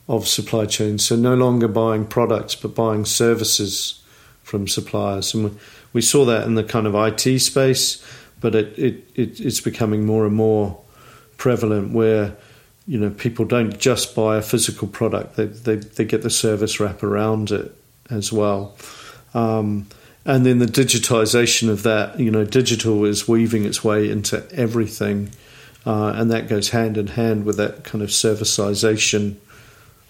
of 0.07 0.27
supply 0.27 0.65
chains. 0.65 1.05
So 1.05 1.15
no 1.15 1.35
longer 1.35 1.67
buying 1.67 2.07
products, 2.07 2.55
but 2.55 2.73
buying 2.73 3.05
services 3.05 4.01
from 4.41 4.67
suppliers, 4.67 5.35
and 5.35 5.43
we, 5.43 5.51
we 5.93 6.01
saw 6.01 6.25
that 6.25 6.47
in 6.47 6.55
the 6.55 6.63
kind 6.63 6.87
of 6.87 6.95
IT 6.95 7.39
space, 7.39 8.03
but 8.41 8.55
it, 8.55 8.79
it, 8.79 9.11
it 9.13 9.39
it's 9.39 9.61
becoming 9.61 10.07
more 10.07 10.25
and 10.25 10.35
more 10.35 10.81
prevalent 11.37 11.93
where 11.93 12.35
you 12.87 12.97
know 12.97 13.11
people 13.11 13.45
don't 13.45 13.77
just 13.77 14.15
buy 14.15 14.37
a 14.37 14.41
physical 14.41 14.87
product; 14.87 15.35
they 15.35 15.45
they, 15.45 15.75
they 15.75 16.03
get 16.03 16.23
the 16.23 16.31
service 16.31 16.79
wrap 16.79 17.03
around 17.03 17.51
it 17.51 17.75
as 18.09 18.33
well. 18.33 18.75
Um, 19.33 19.87
and 20.25 20.45
then 20.45 20.59
the 20.59 20.65
digitization 20.65 21.69
of 21.69 21.83
that, 21.83 22.19
you 22.19 22.29
know, 22.29 22.45
digital 22.45 23.05
is 23.05 23.27
weaving 23.27 23.65
its 23.65 23.83
way 23.83 24.09
into 24.09 24.45
everything, 24.51 25.31
uh, 25.85 26.13
and 26.15 26.29
that 26.31 26.47
goes 26.47 26.69
hand 26.69 26.97
in 26.97 27.07
hand 27.07 27.45
with 27.45 27.57
that 27.57 27.83
kind 27.83 28.03
of 28.03 28.09
servicization 28.09 29.35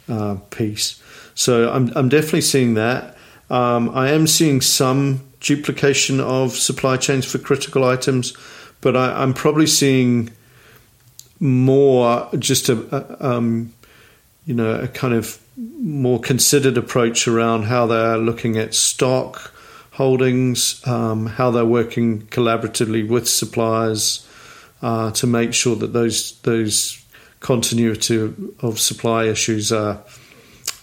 uh, 0.10 0.36
piece. 0.50 1.02
So 1.36 1.72
I'm 1.72 1.92
I'm 1.96 2.10
definitely 2.10 2.42
seeing 2.42 2.74
that. 2.74 3.16
Um, 3.50 3.90
I 3.90 4.12
am 4.12 4.28
seeing 4.28 4.62
some 4.62 5.22
duplication 5.40 6.20
of 6.20 6.54
supply 6.54 6.98
chains 6.98 7.26
for 7.26 7.38
critical 7.38 7.84
items, 7.84 8.36
but 8.82 8.96
I, 8.96 9.24
am 9.24 9.34
probably 9.34 9.68
seeing 9.68 10.32
more 11.40 12.30
just 12.38 12.70
a, 12.70 12.78
a 12.96 13.36
um, 13.36 13.74
you 14.50 14.56
know 14.56 14.74
a 14.82 14.88
kind 14.88 15.14
of 15.14 15.40
more 15.78 16.20
considered 16.20 16.76
approach 16.76 17.28
around 17.28 17.64
how 17.64 17.86
they're 17.86 18.18
looking 18.18 18.58
at 18.58 18.74
stock 18.74 19.54
holdings, 19.92 20.82
um, 20.88 21.28
how 21.28 21.52
they're 21.52 21.66
working 21.66 22.24
collaboratively 22.28 23.08
with 23.08 23.30
suppliers 23.30 24.28
uh, 24.82 25.12
to 25.12 25.28
make 25.28 25.54
sure 25.54 25.76
that 25.76 25.94
those 25.94 26.40
those 26.42 27.06
continuity 27.42 28.34
of 28.62 28.80
supply 28.80 29.26
issues 29.26 29.72
are 29.72 30.02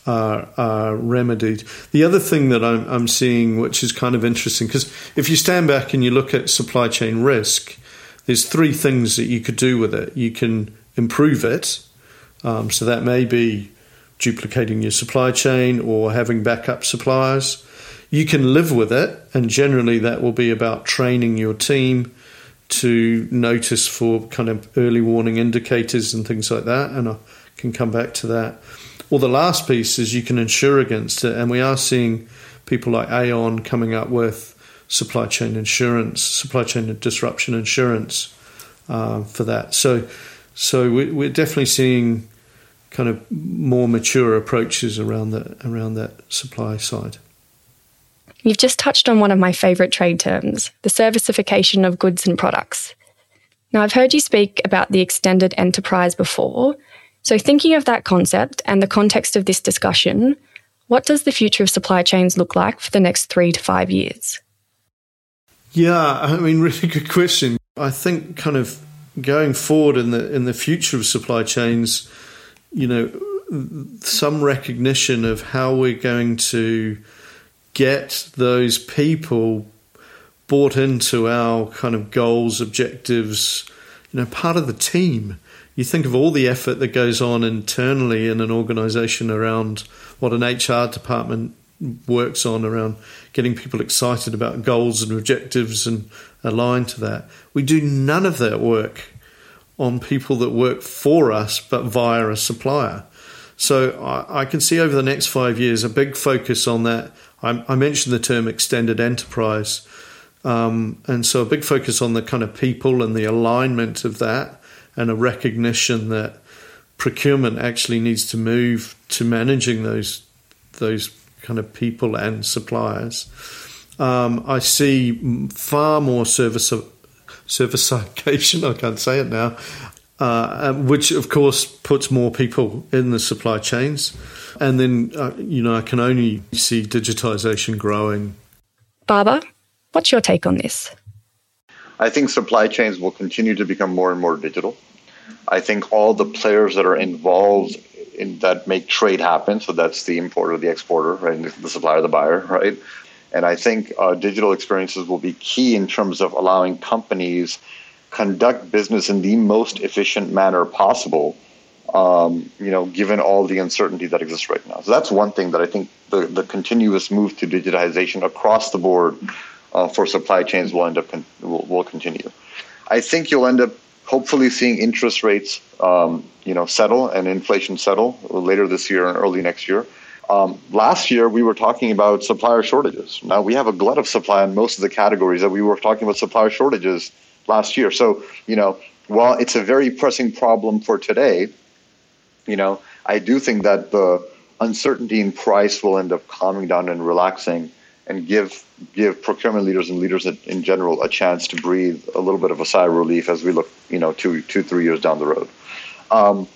are, 0.07 0.49
are 0.57 0.95
remedied. 0.95 1.65
The 1.91 2.05
other 2.05 2.21
thing 2.21 2.51
that 2.51 2.65
I'm, 2.65 2.89
I'm 2.89 3.09
seeing, 3.09 3.59
which 3.59 3.83
is 3.83 3.91
kind 3.91 4.15
of 4.15 4.25
interesting, 4.25 4.69
because 4.69 4.85
if 5.17 5.29
you 5.29 5.35
stand 5.35 5.67
back 5.67 5.93
and 5.93 6.05
you 6.05 6.13
look 6.13 6.35
at 6.35 6.49
supply 6.49 6.87
chain 6.87 7.25
risk, 7.25 7.77
there's 8.27 8.49
three 8.49 8.73
things 8.73 9.17
that 9.17 9.25
you 9.25 9.41
could 9.41 9.57
do 9.57 9.77
with 9.77 9.93
it. 9.93 10.17
You 10.17 10.31
can 10.31 10.77
improve 10.95 11.45
it, 11.45 11.81
um, 12.47 12.71
so 12.71 12.85
that 12.85 13.03
may 13.03 13.25
be 13.25 13.71
duplicating 14.19 14.81
your 14.81 14.93
supply 14.93 15.33
chain 15.33 15.81
or 15.81 16.13
having 16.13 16.43
backup 16.43 16.85
suppliers. 16.85 17.67
You 18.09 18.25
can 18.25 18.55
live 18.55 18.73
with 18.73 18.93
it, 18.93 19.19
and 19.35 19.51
generally 19.51 19.99
that 19.99 20.23
will 20.23 20.33
be 20.33 20.51
about 20.51 20.87
training 20.87 21.37
your 21.37 21.55
team 21.55 22.15
to 22.69 23.29
notice 23.31 23.87
for 23.87 24.27
kind 24.29 24.49
of 24.49 24.69
early 24.79 25.01
warning 25.01 25.37
indicators 25.37 26.15
and 26.15 26.27
things 26.27 26.51
like 26.51 26.65
that. 26.65 26.91
And 26.91 27.09
I 27.09 27.17
can 27.57 27.73
come 27.73 27.91
back 27.91 28.15
to 28.15 28.27
that. 28.29 28.61
Well, 29.11 29.19
the 29.19 29.29
last 29.29 29.69
piece 29.69 29.99
is 29.99 30.15
you 30.15 30.23
can 30.23 30.39
insure 30.39 30.79
against 30.79 31.25
it, 31.25 31.37
and 31.37 31.51
we 31.51 31.61
are 31.61 31.77
seeing 31.77 32.29
people 32.65 32.93
like 32.93 33.11
Aon 33.11 33.61
coming 33.61 33.93
up 33.93 34.09
with 34.09 34.53
supply 34.89 35.27
chain 35.27 35.57
insurance, 35.57 36.23
supply 36.23 36.63
chain 36.63 36.97
disruption 37.01 37.55
insurance 37.55 38.33
uh, 38.89 39.25
for 39.25 39.45
that. 39.45 39.75
So, 39.75 40.09
so 40.55 40.91
we, 40.91 41.27
are 41.27 41.31
definitely 41.31 41.67
seeing 41.67 42.29
kind 42.97 43.11
of 43.11 43.31
more 43.31 43.87
mature 43.87 44.37
approaches 44.37 44.99
around 44.99 45.31
that 45.31 45.63
around 45.67 45.95
that 45.95 46.13
supply 46.33 46.79
side. 46.79 47.19
You've 48.43 48.57
just 48.57 48.79
touched 48.79 49.07
on 49.07 49.21
one 49.21 49.31
of 49.31 49.39
my 49.39 49.53
favourite 49.53 49.93
trade 49.93 50.19
terms, 50.19 50.71
the 50.81 50.89
servicification 50.89 51.87
of 51.87 51.99
goods 51.99 52.27
and 52.27 52.39
products. 52.39 52.95
Now, 53.73 53.83
I've 53.83 53.93
heard 53.93 54.15
you 54.15 54.21
speak 54.21 54.63
about 54.65 54.91
the 54.91 55.01
extended 55.01 55.53
enterprise 55.59 56.15
before. 56.15 56.77
So, 57.23 57.37
thinking 57.37 57.75
of 57.75 57.85
that 57.85 58.05
concept 58.05 58.63
and 58.65 58.83
the 58.83 58.87
context 58.87 59.37
of 59.37 59.45
this 59.45 59.61
discussion, 59.61 60.35
what 60.87 61.05
does 61.05 61.25
the 61.25 61.33
future 61.33 61.65
of 61.65 61.71
supply 61.71 62.03
chains 62.03 62.39
look 62.39 62.57
like 62.57 62.81
for 62.81 62.91
the 62.91 63.01
next 63.01 63.27
three 63.27 63.53
to 63.53 63.61
five 63.61 63.91
years? 63.91 64.41
Yeah, 65.73 66.21
I 66.21 66.39
mean, 66.39 66.61
really 66.63 66.89
good 66.89 67.11
question. 67.11 67.59
I 67.77 67.91
think 67.91 68.39
kind 68.39 68.57
of 68.57 68.81
going 69.21 69.53
forward 69.53 69.99
in 69.99 70.13
the 70.13 70.35
in 70.35 70.45
the 70.45 70.55
future 70.55 70.97
of 70.97 71.05
supply 71.05 71.43
chains, 71.43 72.09
you 72.73 72.87
know, 72.87 73.99
some 74.01 74.43
recognition 74.43 75.25
of 75.25 75.43
how 75.43 75.75
we're 75.75 75.99
going 75.99 76.37
to 76.37 76.99
get 77.75 78.31
those 78.37 78.79
people 78.79 79.67
bought 80.47 80.77
into 80.77 81.29
our 81.29 81.67
kind 81.69 81.95
of 81.95 82.11
goals, 82.11 82.61
objectives, 82.61 83.69
you 84.13 84.21
know, 84.21 84.27
part 84.27 84.57
of 84.57 84.67
the 84.67 84.73
team. 84.73 85.39
You 85.75 85.85
think 85.85 86.07
of 86.07 86.15
all 86.15 86.31
the 86.31 86.49
effort 86.49 86.75
that 86.77 86.89
goes 86.89 87.21
on 87.21 87.45
internally 87.45 88.29
in 88.29 88.41
an 88.41 88.51
organization 88.51 89.31
around 89.31 89.81
what 90.21 90.33
an 90.33 90.43
HR 90.43 90.91
department 90.91 91.55
works 92.07 92.47
on 92.47 92.65
around 92.65 92.97
getting 93.35 93.55
people 93.55 93.83
excited 93.83 94.33
about 94.33 94.63
goals 94.63 95.03
and 95.03 95.13
objectives 95.13 95.87
and 95.87 96.09
aligned 96.43 96.89
to 96.89 97.01
that. 97.01 97.29
We 97.53 97.63
do 97.63 97.83
none 97.83 98.25
of 98.25 98.39
that 98.39 98.61
work 98.61 99.13
on 99.79 100.01
people 100.01 100.37
that 100.37 100.51
work 100.51 100.83
for 100.83 101.33
us 101.33 101.61
but 101.61 101.85
via 101.85 102.29
a 102.29 102.37
supplier. 102.37 103.05
So 103.57 104.03
I, 104.03 104.43
I 104.43 104.45
can 104.45 104.61
see 104.61 104.79
over 104.81 104.95
the 104.95 105.03
next 105.03 105.27
five 105.27 105.59
years 105.59 105.85
a 105.85 105.89
big 105.89 106.17
focus 106.17 106.67
on 106.67 106.83
that. 106.85 107.13
I, 107.43 107.65
I 107.69 107.75
mentioned 107.75 108.15
the 108.15 108.19
term 108.19 108.49
extended 108.49 109.01
enterprise. 109.01 109.87
Um, 110.45 111.03
and 111.07 111.27
so 111.27 111.43
a 111.43 111.47
big 111.47 111.65
focus 111.65 112.01
on 112.01 112.13
the 112.13 112.23
kind 112.23 112.43
of 112.43 112.55
people 112.55 113.03
and 113.03 113.17
the 113.17 113.25
alignment 113.25 114.05
of 114.05 114.19
that 114.19 114.61
and 114.95 115.11
a 115.11 115.15
recognition 115.15 116.09
that 116.11 116.39
procurement 116.99 117.59
actually 117.59 118.01
needs 118.01 118.27
to 118.31 118.37
move 118.37 118.95
to 119.09 119.25
managing 119.25 119.83
those 119.83 120.23
those 120.75 121.11
kind 121.43 121.59
of 121.59 121.73
people 121.73 122.17
and 122.17 122.45
suppliers. 122.45 123.31
Um, 123.99 124.45
I 124.47 124.59
see 124.59 125.49
far 125.49 126.01
more 126.01 126.27
service 126.27 126.73
servicification, 127.47 128.69
I 128.69 128.79
can't 128.79 128.99
say 128.99 129.21
it 129.21 129.29
now, 129.29 129.57
uh, 130.19 130.73
which 130.75 131.11
of 131.11 131.29
course 131.29 131.65
puts 131.65 132.11
more 132.11 132.31
people 132.31 132.87
in 132.93 133.11
the 133.11 133.19
supply 133.19 133.59
chains. 133.59 134.17
And 134.61 134.81
then, 134.81 135.13
uh, 135.17 135.35
you 135.37 135.63
know, 135.63 135.75
I 135.75 135.83
can 135.83 136.01
only 136.01 136.43
see 136.53 136.83
digitization 136.83 137.77
growing. 137.79 138.35
Baber, 139.07 139.41
what's 139.93 140.11
your 140.11 140.21
take 140.21 140.47
on 140.47 140.57
this? 140.57 140.95
I 141.99 142.11
think 142.11 142.29
supply 142.29 142.69
chains 142.69 142.99
will 142.99 143.11
continue 143.11 143.55
to 143.55 143.65
become 143.65 143.95
more 143.95 144.13
and 144.13 144.21
more 144.21 144.37
digital. 144.37 144.77
I 145.49 145.61
think 145.61 145.93
all 145.93 146.15
the 146.15 146.25
players 146.25 146.75
that 146.75 146.87
are 146.87 146.97
involved 146.97 147.77
in 148.19 148.39
that 148.41 148.67
make 148.67 148.89
trade 148.89 149.21
happen, 149.21 149.61
so 149.61 149.73
that's 149.73 150.05
the 150.05 150.19
importer, 150.19 150.57
the 150.59 150.69
exporter, 150.69 151.15
right, 151.15 151.41
the 151.43 151.69
supplier, 151.69 152.01
the 152.01 152.09
buyer, 152.09 152.41
right, 152.47 152.77
and 153.37 153.45
I 153.45 153.55
think 153.55 153.93
uh, 153.99 154.15
digital 154.15 154.53
experiences 154.53 155.07
will 155.07 155.19
be 155.19 155.35
key 155.35 155.77
in 155.77 155.87
terms 155.87 156.23
of 156.23 156.33
allowing 156.33 156.79
companies 156.79 157.59
conduct 158.11 158.73
business 158.73 159.11
in 159.11 159.21
the 159.21 159.37
most 159.37 159.81
efficient 159.81 160.33
manner 160.33 160.65
possible. 160.65 161.37
Um, 161.93 162.51
you 162.59 162.71
know, 162.71 162.87
given 162.87 163.21
all 163.21 163.47
the 163.47 163.59
uncertainty 163.59 164.07
that 164.07 164.21
exists 164.21 164.51
right 164.51 164.67
now. 164.67 164.81
So 164.81 164.91
that's 164.91 165.11
one 165.11 165.31
thing 165.31 165.53
that 165.53 165.61
I 165.61 165.67
think 165.67 165.89
the, 166.11 166.27
the 166.27 166.43
continuous 166.43 167.13
move 167.13 167.39
to 167.39 167.47
digitization 167.47 168.25
across 168.25 168.71
the 168.71 168.79
board 168.79 169.17
uh, 169.73 169.87
for 169.87 170.05
supply 170.05 170.43
chains 170.43 170.73
will 170.73 170.85
end 170.87 170.99
up 170.99 171.09
con- 171.09 171.25
will, 171.41 171.65
will 171.69 171.85
continue. 171.85 172.29
I 172.89 173.01
think 173.01 173.31
you'll 173.31 173.47
end 173.47 173.61
up 173.61 173.73
hopefully 174.05 174.51
seeing 174.51 174.79
interest 174.79 175.23
rates, 175.23 175.61
um, 175.81 176.25
you 176.45 176.55
know, 176.55 176.67
settle 176.67 177.09
and 177.09 177.29
inflation 177.29 177.79
settle 177.79 178.19
later 178.31 178.67
this 178.67 178.91
year 178.91 179.07
and 179.07 179.17
early 179.17 179.41
next 179.43 179.69
year. 179.69 179.87
Um, 180.29 180.61
last 180.73 181.11
year, 181.11 181.29
we 181.29 181.43
were 181.43 181.55
talking 181.55 181.93
about 181.93 182.25
supplier 182.25 182.63
shortages. 182.63 183.21
Now 183.23 183.43
we 183.43 183.55
have 183.55 183.67
a 183.67 183.73
glut 183.73 183.99
of 183.99 184.09
supply 184.09 184.43
in 184.43 184.55
most 184.55 184.77
of 184.77 184.83
the 184.83 184.89
categories 184.89 185.41
that 185.41 185.51
we 185.51 185.63
were 185.63 185.77
talking 185.77 186.05
about 186.05 186.17
supplier 186.17 186.51
shortages 186.51 187.13
last 187.47 187.77
year. 187.77 187.91
So, 187.91 188.25
you 188.47 188.57
know, 188.57 188.77
while 189.07 189.35
it's 189.35 189.55
a 189.55 189.63
very 189.63 189.91
pressing 189.91 190.33
problem 190.33 190.81
for 190.81 190.99
today, 190.99 191.49
you 192.47 192.57
know, 192.57 192.81
I 193.07 193.21
do 193.21 193.39
think 193.39 193.63
that 193.63 193.93
the 193.93 194.27
uncertainty 194.61 195.21
in 195.21 195.33
price 195.33 195.83
will 195.83 195.99
end 195.99 196.13
up 196.13 196.27
calming 196.29 196.67
down 196.67 196.89
and 196.89 197.07
relaxing 197.07 197.71
and 198.09 198.27
give 198.27 198.65
give 198.95 199.23
procurement 199.23 199.65
leaders 199.65 199.91
and 199.91 199.99
leaders 199.99 200.27
in 200.27 200.63
general 200.63 201.03
a 201.03 201.09
chance 201.09 201.47
to 201.49 201.57
breathe 201.57 202.05
a 202.15 202.21
little 202.21 202.39
bit 202.39 202.51
of 202.51 202.61
a 202.61 202.67
sigh 202.67 202.87
of 202.87 202.93
relief 202.93 203.29
as 203.29 203.43
we 203.43 203.53
look, 203.53 203.69
you 203.89 203.99
know, 203.99 204.13
two, 204.13 204.43
two, 204.43 204.63
three 204.63 204.85
years 204.85 205.01
down 205.01 205.19
the 205.19 205.27
road. 205.27 205.49
Um, 206.11 206.49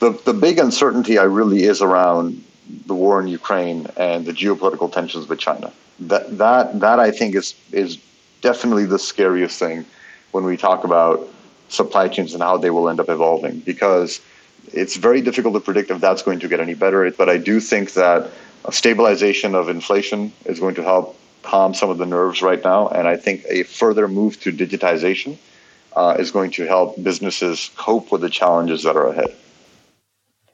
the 0.00 0.10
the 0.24 0.34
big 0.34 0.58
uncertainty 0.58 1.18
I 1.18 1.24
really 1.24 1.64
is 1.64 1.82
around 1.82 2.42
the 2.86 2.94
war 2.94 3.20
in 3.20 3.28
Ukraine 3.28 3.86
and 3.96 4.26
the 4.26 4.32
geopolitical 4.32 4.92
tensions 4.92 5.28
with 5.28 5.38
China. 5.38 5.72
That 6.00 6.38
that 6.38 6.80
that 6.80 6.98
I 7.00 7.10
think 7.10 7.34
is 7.34 7.54
is 7.72 7.98
definitely 8.40 8.86
the 8.86 8.98
scariest 8.98 9.58
thing 9.58 9.84
when 10.32 10.44
we 10.44 10.56
talk 10.56 10.84
about 10.84 11.28
supply 11.68 12.08
chains 12.08 12.34
and 12.34 12.42
how 12.42 12.56
they 12.56 12.70
will 12.70 12.88
end 12.88 13.00
up 13.00 13.08
evolving 13.08 13.60
because 13.60 14.20
it's 14.72 14.96
very 14.96 15.20
difficult 15.20 15.54
to 15.54 15.60
predict 15.60 15.90
if 15.90 16.00
that's 16.00 16.22
going 16.22 16.40
to 16.40 16.48
get 16.48 16.60
any 16.60 16.74
better. 16.74 17.10
But 17.10 17.28
I 17.28 17.38
do 17.38 17.60
think 17.60 17.92
that 17.94 18.30
a 18.64 18.72
stabilization 18.72 19.54
of 19.54 19.68
inflation 19.68 20.32
is 20.44 20.60
going 20.60 20.74
to 20.76 20.82
help 20.82 21.18
calm 21.42 21.74
some 21.74 21.90
of 21.90 21.98
the 21.98 22.06
nerves 22.06 22.42
right 22.42 22.62
now. 22.62 22.88
And 22.88 23.08
I 23.08 23.16
think 23.16 23.44
a 23.48 23.62
further 23.62 24.08
move 24.08 24.40
to 24.40 24.52
digitization 24.52 25.38
uh, 25.96 26.16
is 26.18 26.30
going 26.30 26.50
to 26.52 26.66
help 26.66 27.02
businesses 27.02 27.70
cope 27.76 28.12
with 28.12 28.20
the 28.20 28.30
challenges 28.30 28.82
that 28.82 28.96
are 28.96 29.08
ahead. 29.08 29.34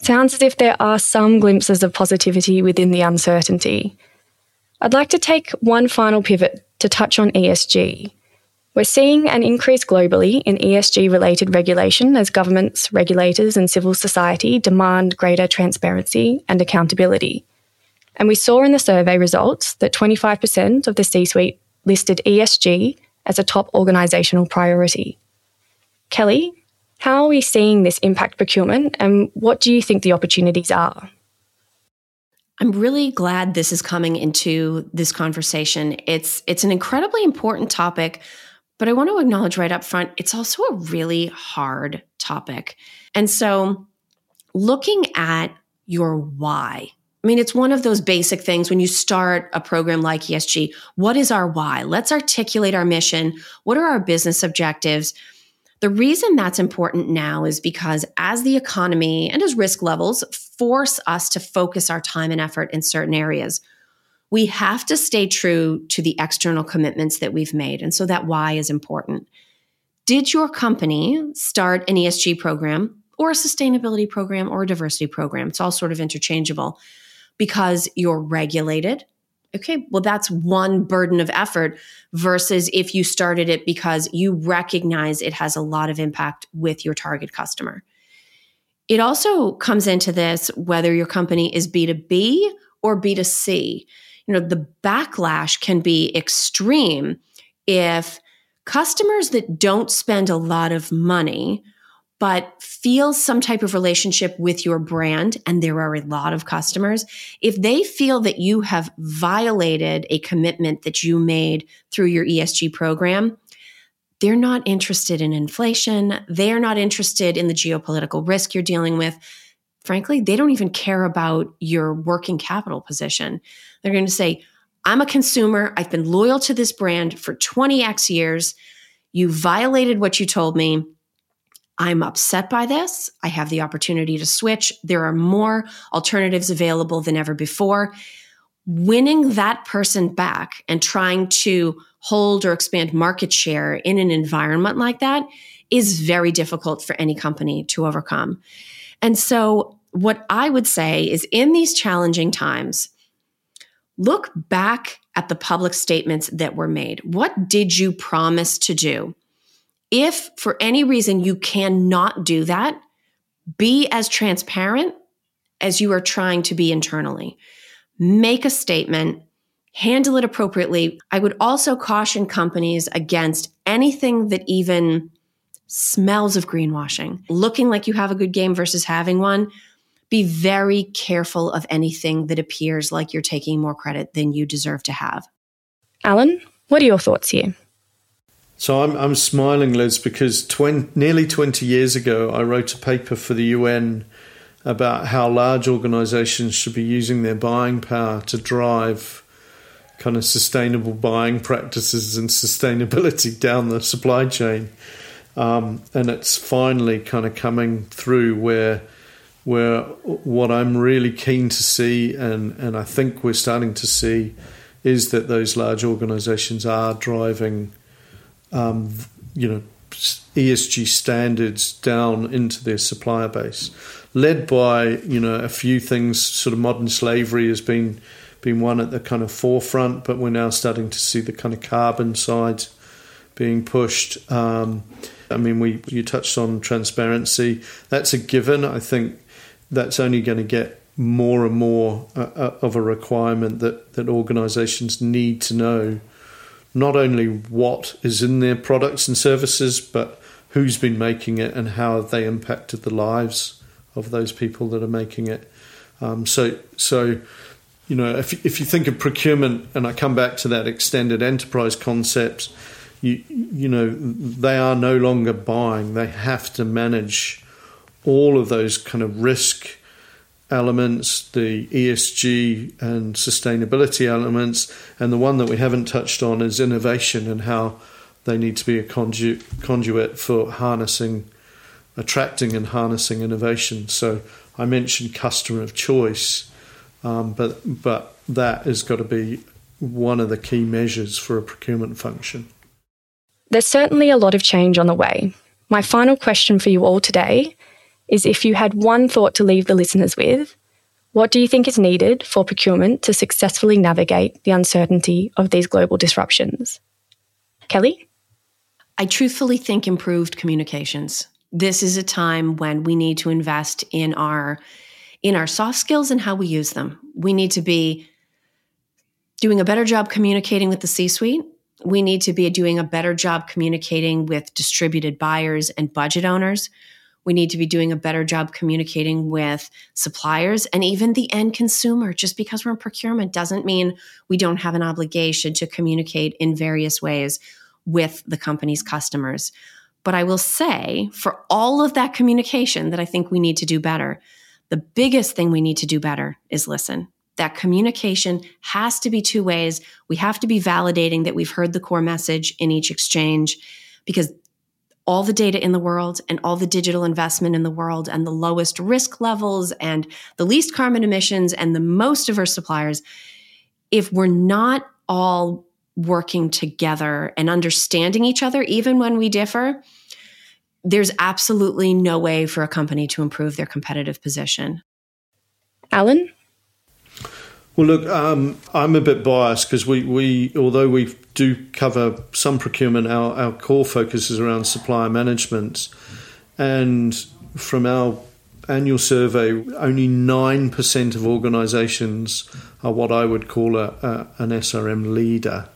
Sounds 0.05 0.35
as 0.35 0.43
if 0.43 0.59
there 0.59 0.77
are 0.81 0.99
some 0.99 1.41
glimpses 1.41 1.83
of 1.83 1.95
positivity 1.95 2.61
within 2.61 2.91
the 2.91 3.01
uncertainty. 3.01 3.97
I'd 4.83 4.93
like 4.93 5.09
to 5.09 5.19
take 5.19 5.49
one 5.61 5.89
final 5.89 6.23
pivot 6.23 6.69
to 6.81 6.91
touch 6.91 7.19
on 7.19 7.31
ESG. 7.31 8.11
We're 8.75 8.85
seeing 8.85 9.31
an 9.31 9.43
increase 9.43 9.83
globally 9.83 10.43
in 10.45 10.59
ESG 10.59 11.11
related 11.11 11.55
regulation 11.55 12.19
as 12.19 12.29
governments, 12.29 12.93
regulators, 12.93 13.57
and 13.57 13.71
civil 13.71 13.95
society 13.95 14.59
demand 14.59 15.17
greater 15.17 15.47
transparency 15.47 16.45
and 16.51 16.61
accountability. 16.61 17.47
And 18.17 18.29
we 18.29 18.35
saw 18.35 18.63
in 18.63 18.73
the 18.73 18.79
survey 18.79 19.17
results 19.17 19.77
that 19.77 19.95
25% 19.95 20.87
of 20.87 20.97
the 20.97 21.05
C 21.05 21.25
suite 21.25 21.63
listed 21.87 22.21
ESG 22.27 22.99
as 23.25 23.39
a 23.39 23.43
top 23.43 23.73
organisational 23.73 24.51
priority. 24.51 25.19
Kelly, 26.11 26.53
how 27.05 27.25
are 27.25 27.29
we 27.29 27.43
seeing 27.43 27.83
this 27.83 27.99
impact 27.99 28.39
procurement 28.39 28.97
and 28.99 29.31
what 29.35 29.61
do 29.61 29.71
you 29.71 29.83
think 29.83 30.03
the 30.03 30.15
opportunities 30.15 30.71
are? 30.71 31.11
I'm 32.63 32.73
really 32.73 33.11
glad 33.11 33.53
this 33.53 33.73
is 33.73 33.83
coming 33.83 34.17
into 34.17 34.89
this 34.95 35.13
conversation. 35.13 35.99
It's 36.07 36.43
it's 36.47 36.65
an 36.65 36.73
incredibly 36.73 37.23
important 37.23 37.71
topic, 37.71 38.23
but 38.79 38.89
I 38.89 38.95
want 38.95 39.11
to 39.11 39.19
acknowledge 39.19 39.59
right 39.59 39.71
up 39.71 39.85
front 39.85 40.13
it's 40.17 40.35
also 40.35 40.63
a 40.63 40.77
really 40.77 41.27
hard 41.27 42.03
topic. 42.17 42.77
And 43.15 43.29
so 43.29 43.87
looking 44.55 45.05
at 45.15 45.49
your 45.85 46.17
why 46.17 46.89
I 47.23 47.27
mean, 47.27 47.39
it's 47.39 47.55
one 47.55 47.73
of 47.73 47.83
those 47.83 48.03
basic 48.03 48.43
things 48.43 48.69
when 48.69 48.81
you 48.81 48.87
start 48.87 49.49
a 49.55 49.61
program 49.61 50.03
like 50.03 50.23
ESG. 50.23 50.75
What 50.97 51.17
is 51.17 51.31
our 51.31 51.49
why? 51.49 51.83
Let's 51.83 52.13
articulate 52.13 52.75
our 52.75 52.85
mission. 52.85 53.33
What 53.65 53.79
are 53.79 53.87
our 53.87 53.99
business 53.99 54.43
objectives? 54.43 55.15
The 55.85 55.91
reason 55.91 56.35
that's 56.35 56.59
important 56.59 57.11
now 57.11 57.45
is 57.45 57.61
because 57.61 58.07
as 58.17 58.43
the 58.43 58.57
economy 58.57 59.29
and 59.29 59.43
as 59.43 59.55
risk 59.55 59.83
levels 59.83 60.25
force 60.57 60.99
us 61.07 61.29
to 61.29 61.41
focus 61.41 61.91
our 61.91 62.01
time 62.01 62.31
and 62.31 62.41
effort 62.41 62.71
in 62.73 62.81
certain 62.81 63.13
areas, 63.13 63.61
we 64.31 64.47
have 64.47 64.87
to 64.87 64.97
stay 64.97 65.27
true 65.27 65.87
to 65.89 66.01
the 66.01 66.17
external 66.19 66.65
commitments 66.65 67.19
that 67.19 67.35
we've 67.35 67.53
made. 67.53 67.83
And 67.83 67.93
so 67.93 68.07
that 68.07 68.25
why 68.25 68.53
is 68.53 68.71
important. 68.71 69.29
Did 70.07 70.33
your 70.33 70.49
company 70.49 71.23
start 71.35 71.85
an 71.87 71.97
ESG 71.97 72.39
program 72.39 73.03
or 73.19 73.33
a 73.33 73.35
sustainability 73.35 74.09
program 74.09 74.49
or 74.49 74.63
a 74.63 74.67
diversity 74.67 75.07
program? 75.07 75.49
It's 75.49 75.61
all 75.61 75.71
sort 75.71 75.93
of 75.93 76.01
interchangeable 76.01 76.79
because 77.37 77.91
you're 77.95 78.23
regulated. 78.23 79.05
Okay, 79.55 79.87
well, 79.91 80.03
that's 80.03 80.31
one 80.31 80.85
burden 80.85 81.21
of 81.21 81.31
effort 81.31 81.79
versus 82.13 82.69
if 82.73 82.95
you 82.95 83.05
started 83.05 83.49
it 83.49 83.65
because 83.65 84.09
you 84.13 84.35
recognize 84.35 85.23
it 85.23 85.33
has 85.33 85.55
a 85.55 85.61
lot 85.61 85.91
of 85.91 86.01
impact 86.01 86.47
with 86.53 86.85
your 86.85 86.95
target 86.95 87.33
customer. 87.33 87.83
It 88.89 89.01
also 89.01 89.53
comes 89.53 89.87
into 89.87 90.13
this 90.13 90.49
whether 90.57 90.93
your 90.93 91.07
company 91.07 91.55
is 91.55 91.69
B2B 91.69 92.51
or 92.83 93.01
B2C. 93.01 93.87
You 94.27 94.35
know, 94.35 94.41
the 94.41 94.67
backlash 94.83 95.61
can 95.61 95.81
be 95.81 96.15
extreme 96.17 97.19
if 97.67 98.21
customers 98.65 99.31
that 99.31 99.59
don't 99.59 99.91
spend 99.91 100.31
a 100.31 100.37
lot 100.37 100.73
of 100.73 100.91
money 100.91 101.63
but 102.25 102.55
feel 102.63 103.13
some 103.13 103.39
type 103.39 103.63
of 103.63 103.75
relationship 103.75 104.35
with 104.39 104.65
your 104.65 104.79
brand, 104.79 105.37
and 105.45 105.63
there 105.63 105.79
are 105.79 105.95
a 105.95 106.01
lot 106.07 106.33
of 106.33 106.47
customers, 106.47 107.05
if 107.43 107.55
they 107.61 107.83
feel 107.83 108.19
that 108.21 108.39
you 108.39 108.63
have 108.63 108.91
violated 108.97 110.07
a 110.09 110.21
commitment 110.21 110.85
that 110.85 111.03
you 111.03 111.19
made 111.19 111.69
through 111.93 112.07
your 112.07 112.25
ESG 112.25 112.73
program, 112.73 113.37
they're 114.23 114.37
not 114.37 114.63
interested 114.65 115.21
in 115.21 115.35
inflation. 115.35 116.19
They're 116.27 116.59
not 116.59 116.79
interested 116.79 117.37
in 117.37 117.47
the 117.47 117.53
geopolitical 117.53 118.27
risk 118.27 118.55
you're 118.55 118.63
dealing 118.63 118.97
with. 118.97 119.19
Frankly, 119.85 120.23
they 120.23 120.35
don't 120.35 120.49
even 120.49 120.71
care 120.71 121.05
about 121.05 121.55
your 121.61 121.93
working 121.93 122.39
capital 122.39 122.81
position. 122.81 123.39
They're 123.83 123.93
going 123.93 124.07
to 124.07 124.11
say, 124.11 124.43
I'm 124.87 125.03
a 125.03 125.07
consumer. 125.07 125.75
I've 125.77 125.91
been 125.91 126.11
loyal 126.11 126.39
to 126.41 126.55
this 126.55 126.73
brand 126.73 127.19
for 127.19 127.35
20x 127.35 128.09
years. 128.09 128.55
You 129.13 129.31
violated 129.31 130.01
what 130.01 130.19
you 130.19 130.25
told 130.25 130.57
me. 130.57 130.87
I'm 131.79 132.03
upset 132.03 132.49
by 132.49 132.67
this. 132.67 133.11
I 133.23 133.29
have 133.29 133.51
the 133.51 133.61
opportunity 133.61 134.17
to 134.19 134.27
switch. 134.27 134.73
There 134.85 135.05
are 135.05 135.13
more 135.13 135.65
alternatives 135.93 136.51
available 136.51 137.01
than 137.01 137.17
ever 137.17 137.35
before. 137.35 137.93
Winning 138.67 139.31
that 139.31 139.65
person 139.65 140.15
back 140.15 140.63
and 140.69 140.81
trying 140.81 141.29
to 141.29 141.81
hold 141.99 142.45
or 142.45 142.53
expand 142.53 142.93
market 142.93 143.33
share 143.33 143.75
in 143.75 143.99
an 143.99 144.11
environment 144.11 144.79
like 144.79 145.01
that 145.01 145.27
is 145.71 146.01
very 146.01 146.31
difficult 146.31 146.85
for 146.85 146.95
any 146.97 147.15
company 147.15 147.65
to 147.65 147.87
overcome. 147.87 148.41
And 149.03 149.19
so, 149.19 149.79
what 149.91 150.27
I 150.29 150.51
would 150.51 150.67
say 150.67 151.05
is 151.05 151.27
in 151.31 151.53
these 151.53 151.73
challenging 151.73 152.31
times, 152.31 152.89
look 153.97 154.31
back 154.35 154.99
at 155.17 155.29
the 155.29 155.37
public 155.37 155.73
statements 155.73 156.29
that 156.33 156.57
were 156.57 156.69
made. 156.69 157.01
What 157.05 157.49
did 157.49 157.79
you 157.79 157.93
promise 157.93 158.59
to 158.59 158.75
do? 158.75 159.15
If 159.97 160.31
for 160.37 160.57
any 160.59 160.83
reason 160.83 161.21
you 161.21 161.37
cannot 161.37 162.25
do 162.25 162.43
that, 162.47 162.81
be 163.59 163.87
as 163.93 164.09
transparent 164.09 164.93
as 165.61 165.81
you 165.81 165.93
are 165.93 166.01
trying 166.01 166.43
to 166.43 166.55
be 166.57 166.73
internally. 166.73 167.39
Make 167.97 168.45
a 168.45 168.51
statement, 168.51 169.23
handle 169.73 170.17
it 170.17 170.25
appropriately. 170.25 171.01
I 171.13 171.21
would 171.21 171.37
also 171.39 171.77
caution 171.77 172.27
companies 172.27 172.89
against 172.91 173.53
anything 173.67 174.31
that 174.31 174.43
even 174.49 175.13
smells 175.69 176.37
of 176.37 176.49
greenwashing. 176.49 177.23
Looking 177.29 177.69
like 177.69 177.87
you 177.87 177.95
have 177.95 178.11
a 178.11 178.17
good 178.17 178.33
game 178.33 178.53
versus 178.53 178.83
having 178.83 179.21
one. 179.21 179.49
Be 180.11 180.25
very 180.25 180.83
careful 180.83 181.53
of 181.53 181.67
anything 181.71 182.27
that 182.27 182.41
appears 182.41 182.91
like 182.91 183.13
you're 183.13 183.23
taking 183.23 183.61
more 183.61 183.77
credit 183.77 184.15
than 184.15 184.33
you 184.33 184.45
deserve 184.45 184.83
to 184.83 184.93
have. 184.93 185.29
Alan, 186.03 186.41
what 186.67 186.83
are 186.83 186.87
your 186.87 186.99
thoughts 186.99 187.31
here? 187.31 187.55
So 188.65 188.83
I'm, 188.83 188.97
I'm 188.97 189.15
smiling, 189.15 189.75
Liz, 189.75 189.99
because 189.99 190.47
20, 190.47 190.99
nearly 190.99 191.27
20 191.27 191.67
years 191.67 191.97
ago, 191.97 192.31
I 192.31 192.43
wrote 192.45 192.73
a 192.73 192.79
paper 192.79 193.15
for 193.15 193.35
the 193.35 193.45
UN 193.45 194.07
about 194.65 195.09
how 195.09 195.29
large 195.29 195.69
organizations 195.69 196.55
should 196.55 196.73
be 196.73 196.83
using 196.83 197.25
their 197.25 197.35
buying 197.35 197.83
power 197.83 198.23
to 198.23 198.39
drive 198.39 199.23
kind 199.99 200.17
of 200.17 200.25
sustainable 200.25 200.95
buying 200.95 201.41
practices 201.41 202.17
and 202.17 202.31
sustainability 202.31 203.39
down 203.49 203.69
the 203.69 203.83
supply 203.83 204.25
chain. 204.25 204.71
Um, 205.37 205.83
and 205.93 206.09
it's 206.09 206.39
finally 206.39 207.01
kind 207.01 207.27
of 207.27 207.35
coming 207.35 207.85
through 207.91 208.41
where 208.41 208.81
where 209.45 209.83
what 209.83 210.51
I'm 210.51 210.75
really 210.75 211.13
keen 211.13 211.51
to 211.51 211.63
see 211.63 212.15
and, 212.15 212.59
and 212.59 212.79
I 212.79 212.85
think 212.85 213.23
we're 213.23 213.35
starting 213.35 213.75
to 213.75 213.87
see 213.87 214.35
is 214.83 215.11
that 215.11 215.29
those 215.29 215.55
large 215.55 215.85
organizations 215.85 216.65
are 216.65 216.95
driving 216.95 217.71
um, 218.55 218.95
you 219.35 219.49
know, 219.49 219.63
ESG 219.91 220.87
standards 220.87 221.73
down 221.81 222.33
into 222.33 222.65
their 222.65 222.79
supplier 222.79 223.29
base, 223.29 223.71
led 224.15 224.47
by 224.47 224.89
you 224.89 225.21
know 225.21 225.35
a 225.37 225.49
few 225.49 225.81
things. 225.81 226.23
Sort 226.23 226.53
of 226.53 226.59
modern 226.59 226.89
slavery 226.89 227.49
has 227.49 227.61
been 227.61 228.01
been 228.41 228.61
one 228.61 228.81
at 228.81 228.91
the 228.91 229.01
kind 229.01 229.23
of 229.23 229.31
forefront, 229.31 230.05
but 230.05 230.19
we're 230.19 230.31
now 230.31 230.51
starting 230.51 230.91
to 230.91 230.99
see 230.99 231.21
the 231.21 231.33
kind 231.33 231.55
of 231.55 231.61
carbon 231.61 232.15
side 232.15 232.65
being 233.35 233.65
pushed. 233.65 234.31
Um, 234.31 234.85
I 235.31 235.37
mean, 235.37 235.61
we 235.61 235.83
you 235.87 236.03
touched 236.03 236.39
on 236.39 236.61
transparency. 236.61 237.63
That's 237.89 238.13
a 238.13 238.19
given. 238.19 238.65
I 238.65 238.79
think 238.79 239.19
that's 239.71 239.99
only 239.99 240.23
going 240.23 240.39
to 240.39 240.45
get 240.45 240.81
more 240.97 241.45
and 241.45 241.57
more 241.57 242.07
uh, 242.15 242.31
uh, 242.37 242.59
of 242.63 242.77
a 242.77 242.81
requirement 242.81 243.59
that 243.59 243.95
that 243.95 244.09
organisations 244.09 245.01
need 245.01 245.41
to 245.43 245.55
know 245.55 246.01
not 246.75 246.97
only 246.97 247.27
what 247.27 247.97
is 248.03 248.23
in 248.23 248.41
their 248.41 248.57
products 248.57 249.07
and 249.07 249.17
services, 249.17 249.81
but 249.81 250.21
who's 250.51 250.77
been 250.77 250.99
making 250.99 251.39
it 251.39 251.55
and 251.55 251.71
how 251.71 251.97
have 251.97 252.11
they 252.11 252.25
impacted 252.25 252.83
the 252.83 252.95
lives 252.95 253.63
of 253.95 254.11
those 254.11 254.33
people 254.33 254.69
that 254.69 254.83
are 254.83 254.89
making 254.89 255.29
it. 255.29 255.51
Um, 256.01 256.27
so, 256.27 256.59
so 256.77 257.21
you 257.89 257.97
know, 257.97 258.17
if 258.17 258.45
if 258.45 258.61
you 258.61 258.67
think 258.67 258.87
of 258.87 258.99
procurement, 258.99 259.69
and 259.75 259.87
I 259.87 259.93
come 259.93 260.15
back 260.15 260.37
to 260.39 260.49
that 260.49 260.67
extended 260.67 261.23
enterprise 261.23 261.77
concept, 261.77 262.51
you 263.01 263.23
you 263.29 263.69
know, 263.69 263.91
they 263.91 264.57
are 264.57 264.75
no 264.75 264.97
longer 264.97 265.33
buying; 265.33 265.95
they 265.95 266.07
have 266.07 266.53
to 266.55 266.65
manage 266.65 267.45
all 268.05 268.39
of 268.39 268.49
those 268.49 268.79
kind 268.79 269.03
of 269.03 269.23
risk 269.23 269.79
elements, 270.51 271.29
the 271.31 271.67
ESG 271.69 272.81
and 272.81 273.15
sustainability 273.15 274.07
elements, 274.07 274.73
and 274.99 275.13
the 275.13 275.19
one 275.19 275.39
that 275.39 275.49
we 275.49 275.57
haven't 275.57 275.87
touched 275.87 276.23
on 276.23 276.43
is 276.43 276.61
innovation 276.61 277.31
and 277.31 277.43
how 277.43 277.81
they 278.25 278.39
need 278.39 278.57
to 278.57 278.67
be 278.67 278.79
a 278.79 278.83
conduit, 278.83 279.43
conduit 279.61 280.19
for 280.19 280.51
harnessing, 280.51 281.25
attracting 281.97 282.55
and 282.55 282.69
harnessing 282.69 283.23
innovation. 283.23 283.89
So 283.89 284.21
I 284.57 284.65
mentioned 284.65 285.15
customer 285.15 285.63
of 285.63 285.75
choice, 285.75 286.51
um, 287.03 287.33
but 287.33 287.61
but 287.65 288.17
that 288.29 288.65
has 288.65 288.83
got 288.83 288.97
to 288.97 289.05
be 289.05 289.45
one 289.81 290.21
of 290.21 290.29
the 290.29 290.39
key 290.39 290.65
measures 290.65 291.19
for 291.19 291.37
a 291.37 291.43
procurement 291.43 291.99
function. 291.99 292.49
There's 293.51 293.67
certainly 293.67 294.11
a 294.11 294.17
lot 294.17 294.35
of 294.35 294.43
change 294.43 294.79
on 294.79 294.87
the 294.87 294.95
way. 294.95 295.35
My 295.69 295.83
final 295.83 296.17
question 296.17 296.59
for 296.59 296.71
you 296.71 296.85
all 296.85 297.01
today 297.01 297.57
is 298.09 298.27
if 298.27 298.45
you 298.45 298.55
had 298.55 298.75
one 298.75 299.09
thought 299.09 299.35
to 299.37 299.45
leave 299.45 299.67
the 299.67 299.75
listeners 299.75 300.17
with, 300.17 300.57
what 301.13 301.31
do 301.31 301.39
you 301.39 301.47
think 301.47 301.69
is 301.69 301.79
needed 301.79 302.25
for 302.25 302.45
procurement 302.45 303.03
to 303.03 303.15
successfully 303.15 303.79
navigate 303.79 304.43
the 304.45 304.51
uncertainty 304.51 305.33
of 305.37 305.51
these 305.51 305.67
global 305.67 305.97
disruptions? 305.97 306.81
Kelly? 307.69 308.09
I 308.99 309.07
truthfully 309.07 309.57
think 309.57 309.87
improved 309.87 310.37
communications. 310.37 311.29
This 311.53 311.83
is 311.83 311.97
a 311.97 312.03
time 312.03 312.57
when 312.57 312.83
we 312.83 312.97
need 312.97 313.19
to 313.19 313.31
invest 313.31 313.85
in 313.93 314.15
our 314.15 314.59
in 315.23 315.37
our 315.37 315.47
soft 315.47 315.79
skills 315.79 316.11
and 316.11 316.21
how 316.21 316.35
we 316.35 316.47
use 316.47 316.73
them. 316.73 316.99
We 317.15 317.33
need 317.33 317.53
to 317.53 317.63
be 317.63 318.11
doing 319.41 319.59
a 319.59 319.65
better 319.65 319.85
job 319.85 320.11
communicating 320.11 320.69
with 320.69 320.81
the 320.81 320.87
C-suite. 320.87 321.43
We 321.85 322.03
need 322.03 322.21
to 322.23 322.33
be 322.33 322.51
doing 322.51 322.79
a 322.79 322.85
better 322.85 323.15
job 323.15 323.49
communicating 323.49 324.27
with 324.27 324.53
distributed 324.55 325.19
buyers 325.19 325.71
and 325.71 325.93
budget 325.93 326.25
owners. 326.25 326.71
We 327.25 327.33
need 327.33 327.51
to 327.51 327.57
be 327.57 327.67
doing 327.67 327.91
a 327.91 327.97
better 327.97 328.25
job 328.25 328.53
communicating 328.53 329.31
with 329.31 329.71
suppliers 329.95 330.67
and 330.67 330.85
even 330.85 331.13
the 331.13 331.33
end 331.33 331.55
consumer. 331.55 332.13
Just 332.13 332.37
because 332.37 332.65
we're 332.65 332.73
in 332.73 332.77
procurement 332.77 333.33
doesn't 333.33 333.65
mean 333.65 333.97
we 334.29 334.37
don't 334.37 334.59
have 334.59 334.75
an 334.75 334.83
obligation 334.83 335.55
to 335.55 335.67
communicate 335.67 336.37
in 336.39 336.55
various 336.55 337.01
ways 337.01 337.41
with 337.87 338.23
the 338.27 338.37
company's 338.37 338.83
customers. 338.83 339.53
But 340.05 340.15
I 340.15 340.25
will 340.25 340.39
say, 340.39 341.09
for 341.13 341.41
all 341.49 341.83
of 341.83 341.95
that 341.95 342.13
communication 342.13 342.91
that 342.91 343.01
I 343.01 343.07
think 343.07 343.31
we 343.31 343.41
need 343.41 343.57
to 343.59 343.67
do 343.67 343.81
better, 343.81 344.21
the 344.69 344.77
biggest 344.77 345.35
thing 345.35 345.51
we 345.51 345.61
need 345.61 345.79
to 345.79 345.87
do 345.87 345.99
better 345.99 346.39
is 346.51 346.69
listen. 346.69 347.09
That 347.37 347.57
communication 347.57 348.43
has 348.61 349.01
to 349.01 349.11
be 349.11 349.21
two 349.21 349.43
ways. 349.43 349.81
We 350.09 350.17
have 350.17 350.39
to 350.41 350.47
be 350.47 350.61
validating 350.61 351.25
that 351.25 351.35
we've 351.35 351.51
heard 351.51 351.73
the 351.73 351.81
core 351.81 352.03
message 352.03 352.55
in 352.59 352.71
each 352.71 352.91
exchange 352.91 353.57
because 354.05 354.33
all 355.07 355.23
the 355.23 355.33
data 355.33 355.63
in 355.63 355.73
the 355.73 355.79
world 355.79 356.21
and 356.29 356.41
all 356.43 356.57
the 356.57 356.67
digital 356.67 357.05
investment 357.05 357.55
in 357.55 357.63
the 357.63 357.71
world 357.71 358.09
and 358.09 358.27
the 358.27 358.31
lowest 358.31 358.79
risk 358.79 359.21
levels 359.21 359.73
and 359.73 360.07
the 360.37 360.47
least 360.47 360.75
carbon 360.75 361.05
emissions 361.05 361.53
and 361.53 361.75
the 361.75 361.81
most 361.81 362.27
diverse 362.27 362.55
suppliers, 362.55 363.03
if 363.91 364.11
we're 364.13 364.27
not 364.27 364.87
all 365.09 365.67
working 365.97 366.51
together 366.51 367.33
and 367.37 367.51
understanding 367.51 368.25
each 368.25 368.43
other, 368.43 368.63
even 368.63 368.99
when 368.99 369.19
we 369.19 369.29
differ, 369.29 369.83
there's 370.83 371.11
absolutely 371.19 371.95
no 371.95 372.19
way 372.19 372.47
for 372.47 372.63
a 372.63 372.69
company 372.69 373.07
to 373.07 373.23
improve 373.23 373.57
their 373.57 373.67
competitive 373.67 374.21
position. 374.23 374.83
Alan? 375.93 376.31
Well, 377.77 377.89
look, 377.89 378.07
um, 378.09 378.61
I'm 378.73 378.95
a 378.95 379.01
bit 379.01 379.25
biased 379.25 379.67
because 379.67 379.85
we, 379.85 380.05
we, 380.05 380.53
although 380.57 380.89
we 380.89 381.17
do 381.35 381.67
cover 381.73 382.23
some 382.33 382.59
procurement, 382.59 383.09
our, 383.09 383.35
our 383.35 383.53
core 383.53 383.85
focus 383.85 384.31
is 384.31 384.39
around 384.39 384.65
supplier 384.65 385.09
management. 385.09 385.89
And 386.57 387.15
from 387.57 387.85
our 387.85 388.17
annual 388.69 388.99
survey, 388.99 389.51
only 389.75 390.09
9% 390.09 391.15
of 391.17 391.27
organisations 391.27 392.49
are 392.85 392.93
what 392.93 393.11
I 393.11 393.25
would 393.25 393.49
call 393.49 393.77
a, 393.77 393.89
a, 394.03 394.27
an 394.39 394.51
SRM 394.51 395.13
leader. 395.13 395.69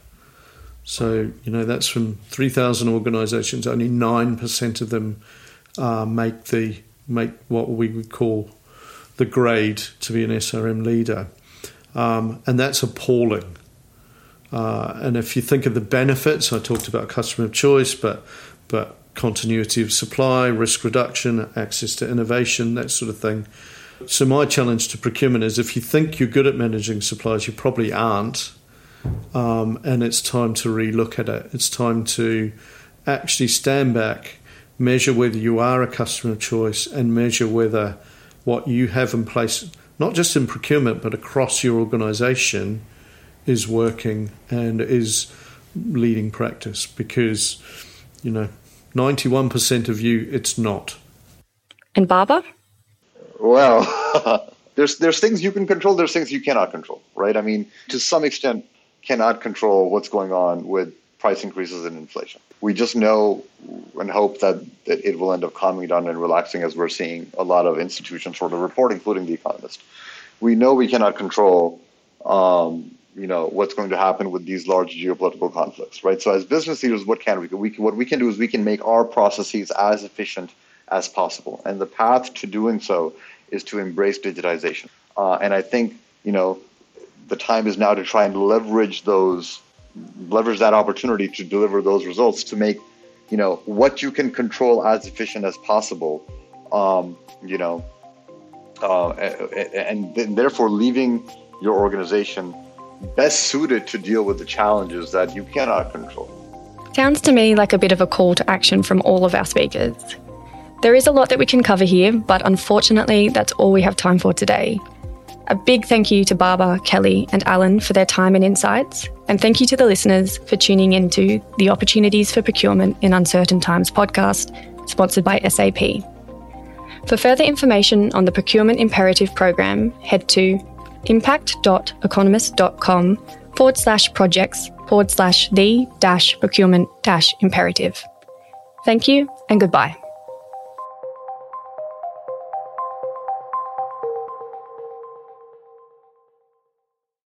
So, 0.85 1.33
you 1.43 1.53
know, 1.53 1.65
that's 1.65 1.89
from 1.89 2.15
3,000 2.29 2.89
organisations, 2.89 3.67
only 3.67 3.89
9% 3.89 4.81
of 4.81 4.91
them 4.91 5.21
uh, 5.77 6.07
make 6.07 6.45
the 6.45 6.81
make 7.11 7.31
what 7.49 7.71
we 7.71 7.89
would 7.89 8.11
call 8.11 8.51
the 9.17 9.25
grade 9.25 9.79
to 10.01 10.13
be 10.13 10.25
an 10.25 10.31
SRM 10.31 10.85
leader. 10.85 11.27
Um, 11.99 12.41
and 12.47 12.61
that's 12.61 12.85
appalling. 12.85 13.57
Uh, 14.53 14.93
and 15.03 15.17
if 15.17 15.35
you 15.35 15.43
think 15.43 15.67
of 15.67 15.75
the 15.75 15.81
benefits, 15.81 16.53
I 16.53 16.61
talked 16.61 16.87
about 16.87 17.09
customer 17.09 17.47
of 17.47 17.53
choice, 17.53 17.95
but 17.95 18.25
but 18.69 18.97
continuity 19.15 19.83
of 19.83 19.93
supply, 19.93 20.47
risk 20.47 20.85
reduction, 20.85 21.51
access 21.57 21.97
to 21.97 22.09
innovation, 22.09 22.75
that 22.75 22.91
sort 22.93 23.09
of 23.09 23.19
thing. 23.19 23.47
So 24.07 24.25
my 24.25 24.45
challenge 24.47 24.89
to 24.89 24.99
procurement 24.99 25.43
is 25.43 25.59
if 25.59 25.75
you 25.75 25.83
think 25.83 26.21
you're 26.21 26.29
good 26.29 26.47
at 26.47 26.55
managing 26.55 27.01
supplies, 27.01 27.49
you 27.49 27.53
probably 27.53 27.93
aren't. 27.93 28.53
Um, 29.35 29.81
and 29.83 30.03
it's 30.05 30.23
time 30.23 30.55
to 30.55 30.69
relook 30.69 31.19
at 31.19 31.29
it. 31.29 31.51
It's 31.53 31.69
time 31.69 32.05
to 32.05 32.53
actually 33.07 33.49
stand 33.49 33.95
back, 33.95 34.37
measure 34.79 35.13
whether 35.13 35.39
you 35.39 35.59
are 35.59 35.83
a 35.83 35.89
customer 35.89 36.35
of 36.35 36.41
choice, 36.41 36.87
and 36.87 37.13
measure 37.13 37.49
whether 37.49 37.97
what 38.45 38.69
you 38.69 38.89
have 38.89 39.15
in 39.15 39.25
place, 39.25 39.69
not 39.99 40.15
just 40.15 40.37
in 40.37 40.47
procurement, 40.47 41.03
but 41.03 41.15
across 41.15 41.65
your 41.65 41.79
organization, 41.81 42.83
is 43.47 43.67
working 43.67 44.31
and 44.51 44.81
is 44.81 45.33
leading 45.75 46.31
practice 46.31 46.87
because, 46.87 47.63
you 48.23 48.31
know, 48.31 48.49
91% 48.95 49.89
of 49.89 50.01
you, 50.01 50.29
it's 50.31 50.59
not. 50.59 50.97
And 51.95 52.07
Baber? 52.07 52.43
Well, 53.41 54.53
there's 54.75 54.99
there's 54.99 55.21
things 55.21 55.43
you 55.43 55.53
can 55.53 55.67
control, 55.67 55.95
there's 55.95 56.13
things 56.13 56.31
you 56.31 56.41
cannot 56.41 56.71
control, 56.71 57.03
right? 57.15 57.37
I 57.37 57.41
mean, 57.41 57.71
to 57.89 57.99
some 57.99 58.25
extent, 58.25 58.65
cannot 59.03 59.41
control 59.41 59.91
what's 59.91 60.09
going 60.09 60.33
on 60.33 60.67
with 60.67 60.93
price 61.19 61.45
increases 61.45 61.85
and 61.85 61.97
inflation. 61.97 62.41
We 62.61 62.75
just 62.75 62.97
know 62.97 63.45
and 63.99 64.11
hope 64.11 64.41
that, 64.41 64.65
that 64.87 65.05
it 65.05 65.19
will 65.19 65.33
end 65.33 65.45
up 65.45 65.55
calming 65.55 65.89
down 65.89 66.09
and 66.09 66.21
relaxing 66.21 66.63
as 66.63 66.77
we're 66.77 66.89
seeing 66.89 67.31
a 67.37 67.45
lot 67.45 67.67
of 67.67 67.79
institutions 67.79 68.39
sort 68.39 68.53
of 68.53 68.61
report, 68.61 68.93
including 68.93 69.27
The 69.27 69.35
Economist. 69.35 69.83
We 70.41 70.55
know 70.55 70.75
we 70.75 70.89
cannot 70.89 71.17
control 71.17 71.81
um, 72.25 72.99
you 73.19 73.27
know 73.27 73.47
what's 73.49 73.75
going 73.75 73.91
to 73.91 73.97
happen 73.97 74.31
with 74.31 74.47
these 74.47 74.69
large 74.69 74.95
geopolitical 74.95 75.53
conflicts, 75.53 76.05
right? 76.05 76.23
So 76.23 76.33
as 76.33 76.45
business 76.45 76.83
leaders, 76.83 77.05
what 77.05 77.21
can 77.21 77.41
we 77.41 77.49
do? 77.49 77.57
We 77.57 77.71
what 77.71 77.97
we 77.97 78.05
can 78.05 78.19
do 78.19 78.29
is 78.29 78.39
we 78.39 78.49
can 78.49 78.65
make 78.65 78.85
our 78.87 79.05
processes 79.05 79.71
as 79.73 80.05
efficient 80.05 80.53
as 80.89 81.09
possible, 81.09 81.61
and 81.65 81.81
the 81.81 81.87
path 81.87 82.33
to 82.35 82.47
doing 82.47 82.81
so 82.81 83.13
is 83.51 83.65
to 83.65 83.79
embrace 83.79 84.19
digitization. 84.19 84.89
Uh, 85.17 85.35
and 85.35 85.53
I 85.53 85.63
think 85.63 85.97
you 86.25 86.33
know 86.33 86.59
the 87.29 87.37
time 87.37 87.67
is 87.67 87.77
now 87.77 87.95
to 87.95 88.05
try 88.05 88.25
and 88.25 88.37
leverage 88.37 89.03
those, 89.03 89.61
leverage 90.29 90.59
that 90.59 90.75
opportunity 90.75 91.29
to 91.29 91.45
deliver 91.45 91.83
those 91.83 92.07
results 92.07 92.45
to 92.45 92.57
make 92.57 92.79
you 93.31 93.37
know 93.37 93.57
what 93.67 94.03
you 94.03 94.11
can 94.11 94.31
control 94.31 94.87
as 94.87 95.07
efficient 95.07 95.45
as 95.45 95.57
possible. 95.59 96.25
Um, 96.73 97.17
you 97.45 97.57
know, 97.57 97.85
uh, 98.83 99.11
and, 99.11 100.17
and 100.17 100.37
therefore 100.37 100.71
leaving 100.71 101.29
your 101.63 101.75
organization 101.79 102.55
best 103.17 103.45
suited 103.45 103.87
to 103.87 103.99
deal 103.99 104.25
with 104.25 104.39
the 104.39 104.45
challenges 104.45 105.13
that 105.13 105.35
you 105.35 105.45
cannot 105.45 105.93
control. 105.93 106.29
Sounds 106.95 107.21
to 107.23 107.33
me 107.33 107.55
like 107.55 107.73
a 107.73 107.79
bit 107.79 107.93
of 107.93 108.01
a 108.01 108.07
call 108.07 108.35
to 108.35 108.51
action 108.51 108.83
from 108.83 109.01
all 109.03 109.25
of 109.25 109.35
our 109.35 109.45
speakers. 109.45 109.95
There 110.83 110.95
is 110.95 111.07
a 111.07 111.13
lot 111.13 111.29
that 111.29 111.39
we 111.39 111.47
can 111.47 111.63
cover 111.63 111.85
here, 111.85 112.13
but 112.13 112.45
unfortunately, 112.45 113.29
that's 113.29 113.53
all 113.53 113.73
we 113.73 113.83
have 113.83 113.97
time 113.97 114.19
for 114.19 114.33
today. 114.33 114.79
A 115.49 115.55
big 115.55 115.87
thank 115.87 116.11
you 116.11 116.25
to 116.27 116.35
Baber, 116.35 116.79
Kelly, 116.85 117.27
and 117.33 117.43
Alan 117.47 117.81
for 117.81 117.95
their 117.95 118.05
time 118.05 118.35
and 118.35 118.45
insights, 118.45 119.09
and 119.29 119.41
thank 119.41 119.61
you 119.61 119.67
to 119.69 119.77
the 119.77 119.87
listeners 119.87 120.37
for 120.39 120.57
tuning 120.57 120.93
into 120.93 121.41
the 121.57 121.71
Opportunities 121.71 122.31
for 122.31 122.43
Procurement 122.43 122.99
in 123.01 123.15
Uncertain 123.15 123.59
Times 123.59 123.91
podcast, 123.91 124.55
sponsored 124.89 125.25
by 125.25 125.41
SAP. 125.41 125.79
For 127.07 127.17
further 127.17 127.45
information 127.45 128.13
on 128.13 128.27
the 128.27 128.33
Procurement 128.33 128.79
Imperative 128.79 129.35
program, 129.35 129.91
head 130.03 130.29
to 130.29 130.61
impact.economist.com 131.07 133.17
forward 133.57 133.79
slash 133.79 134.13
projects 134.13 134.71
forward 134.89 135.11
slash 135.11 135.49
the 135.51 135.87
dash 135.99 136.39
procurement 136.41 136.89
dash 137.03 137.35
imperative. 137.41 138.05
Thank 138.85 139.09
you 139.09 139.29
and 139.49 139.61
goodbye. 139.61 139.97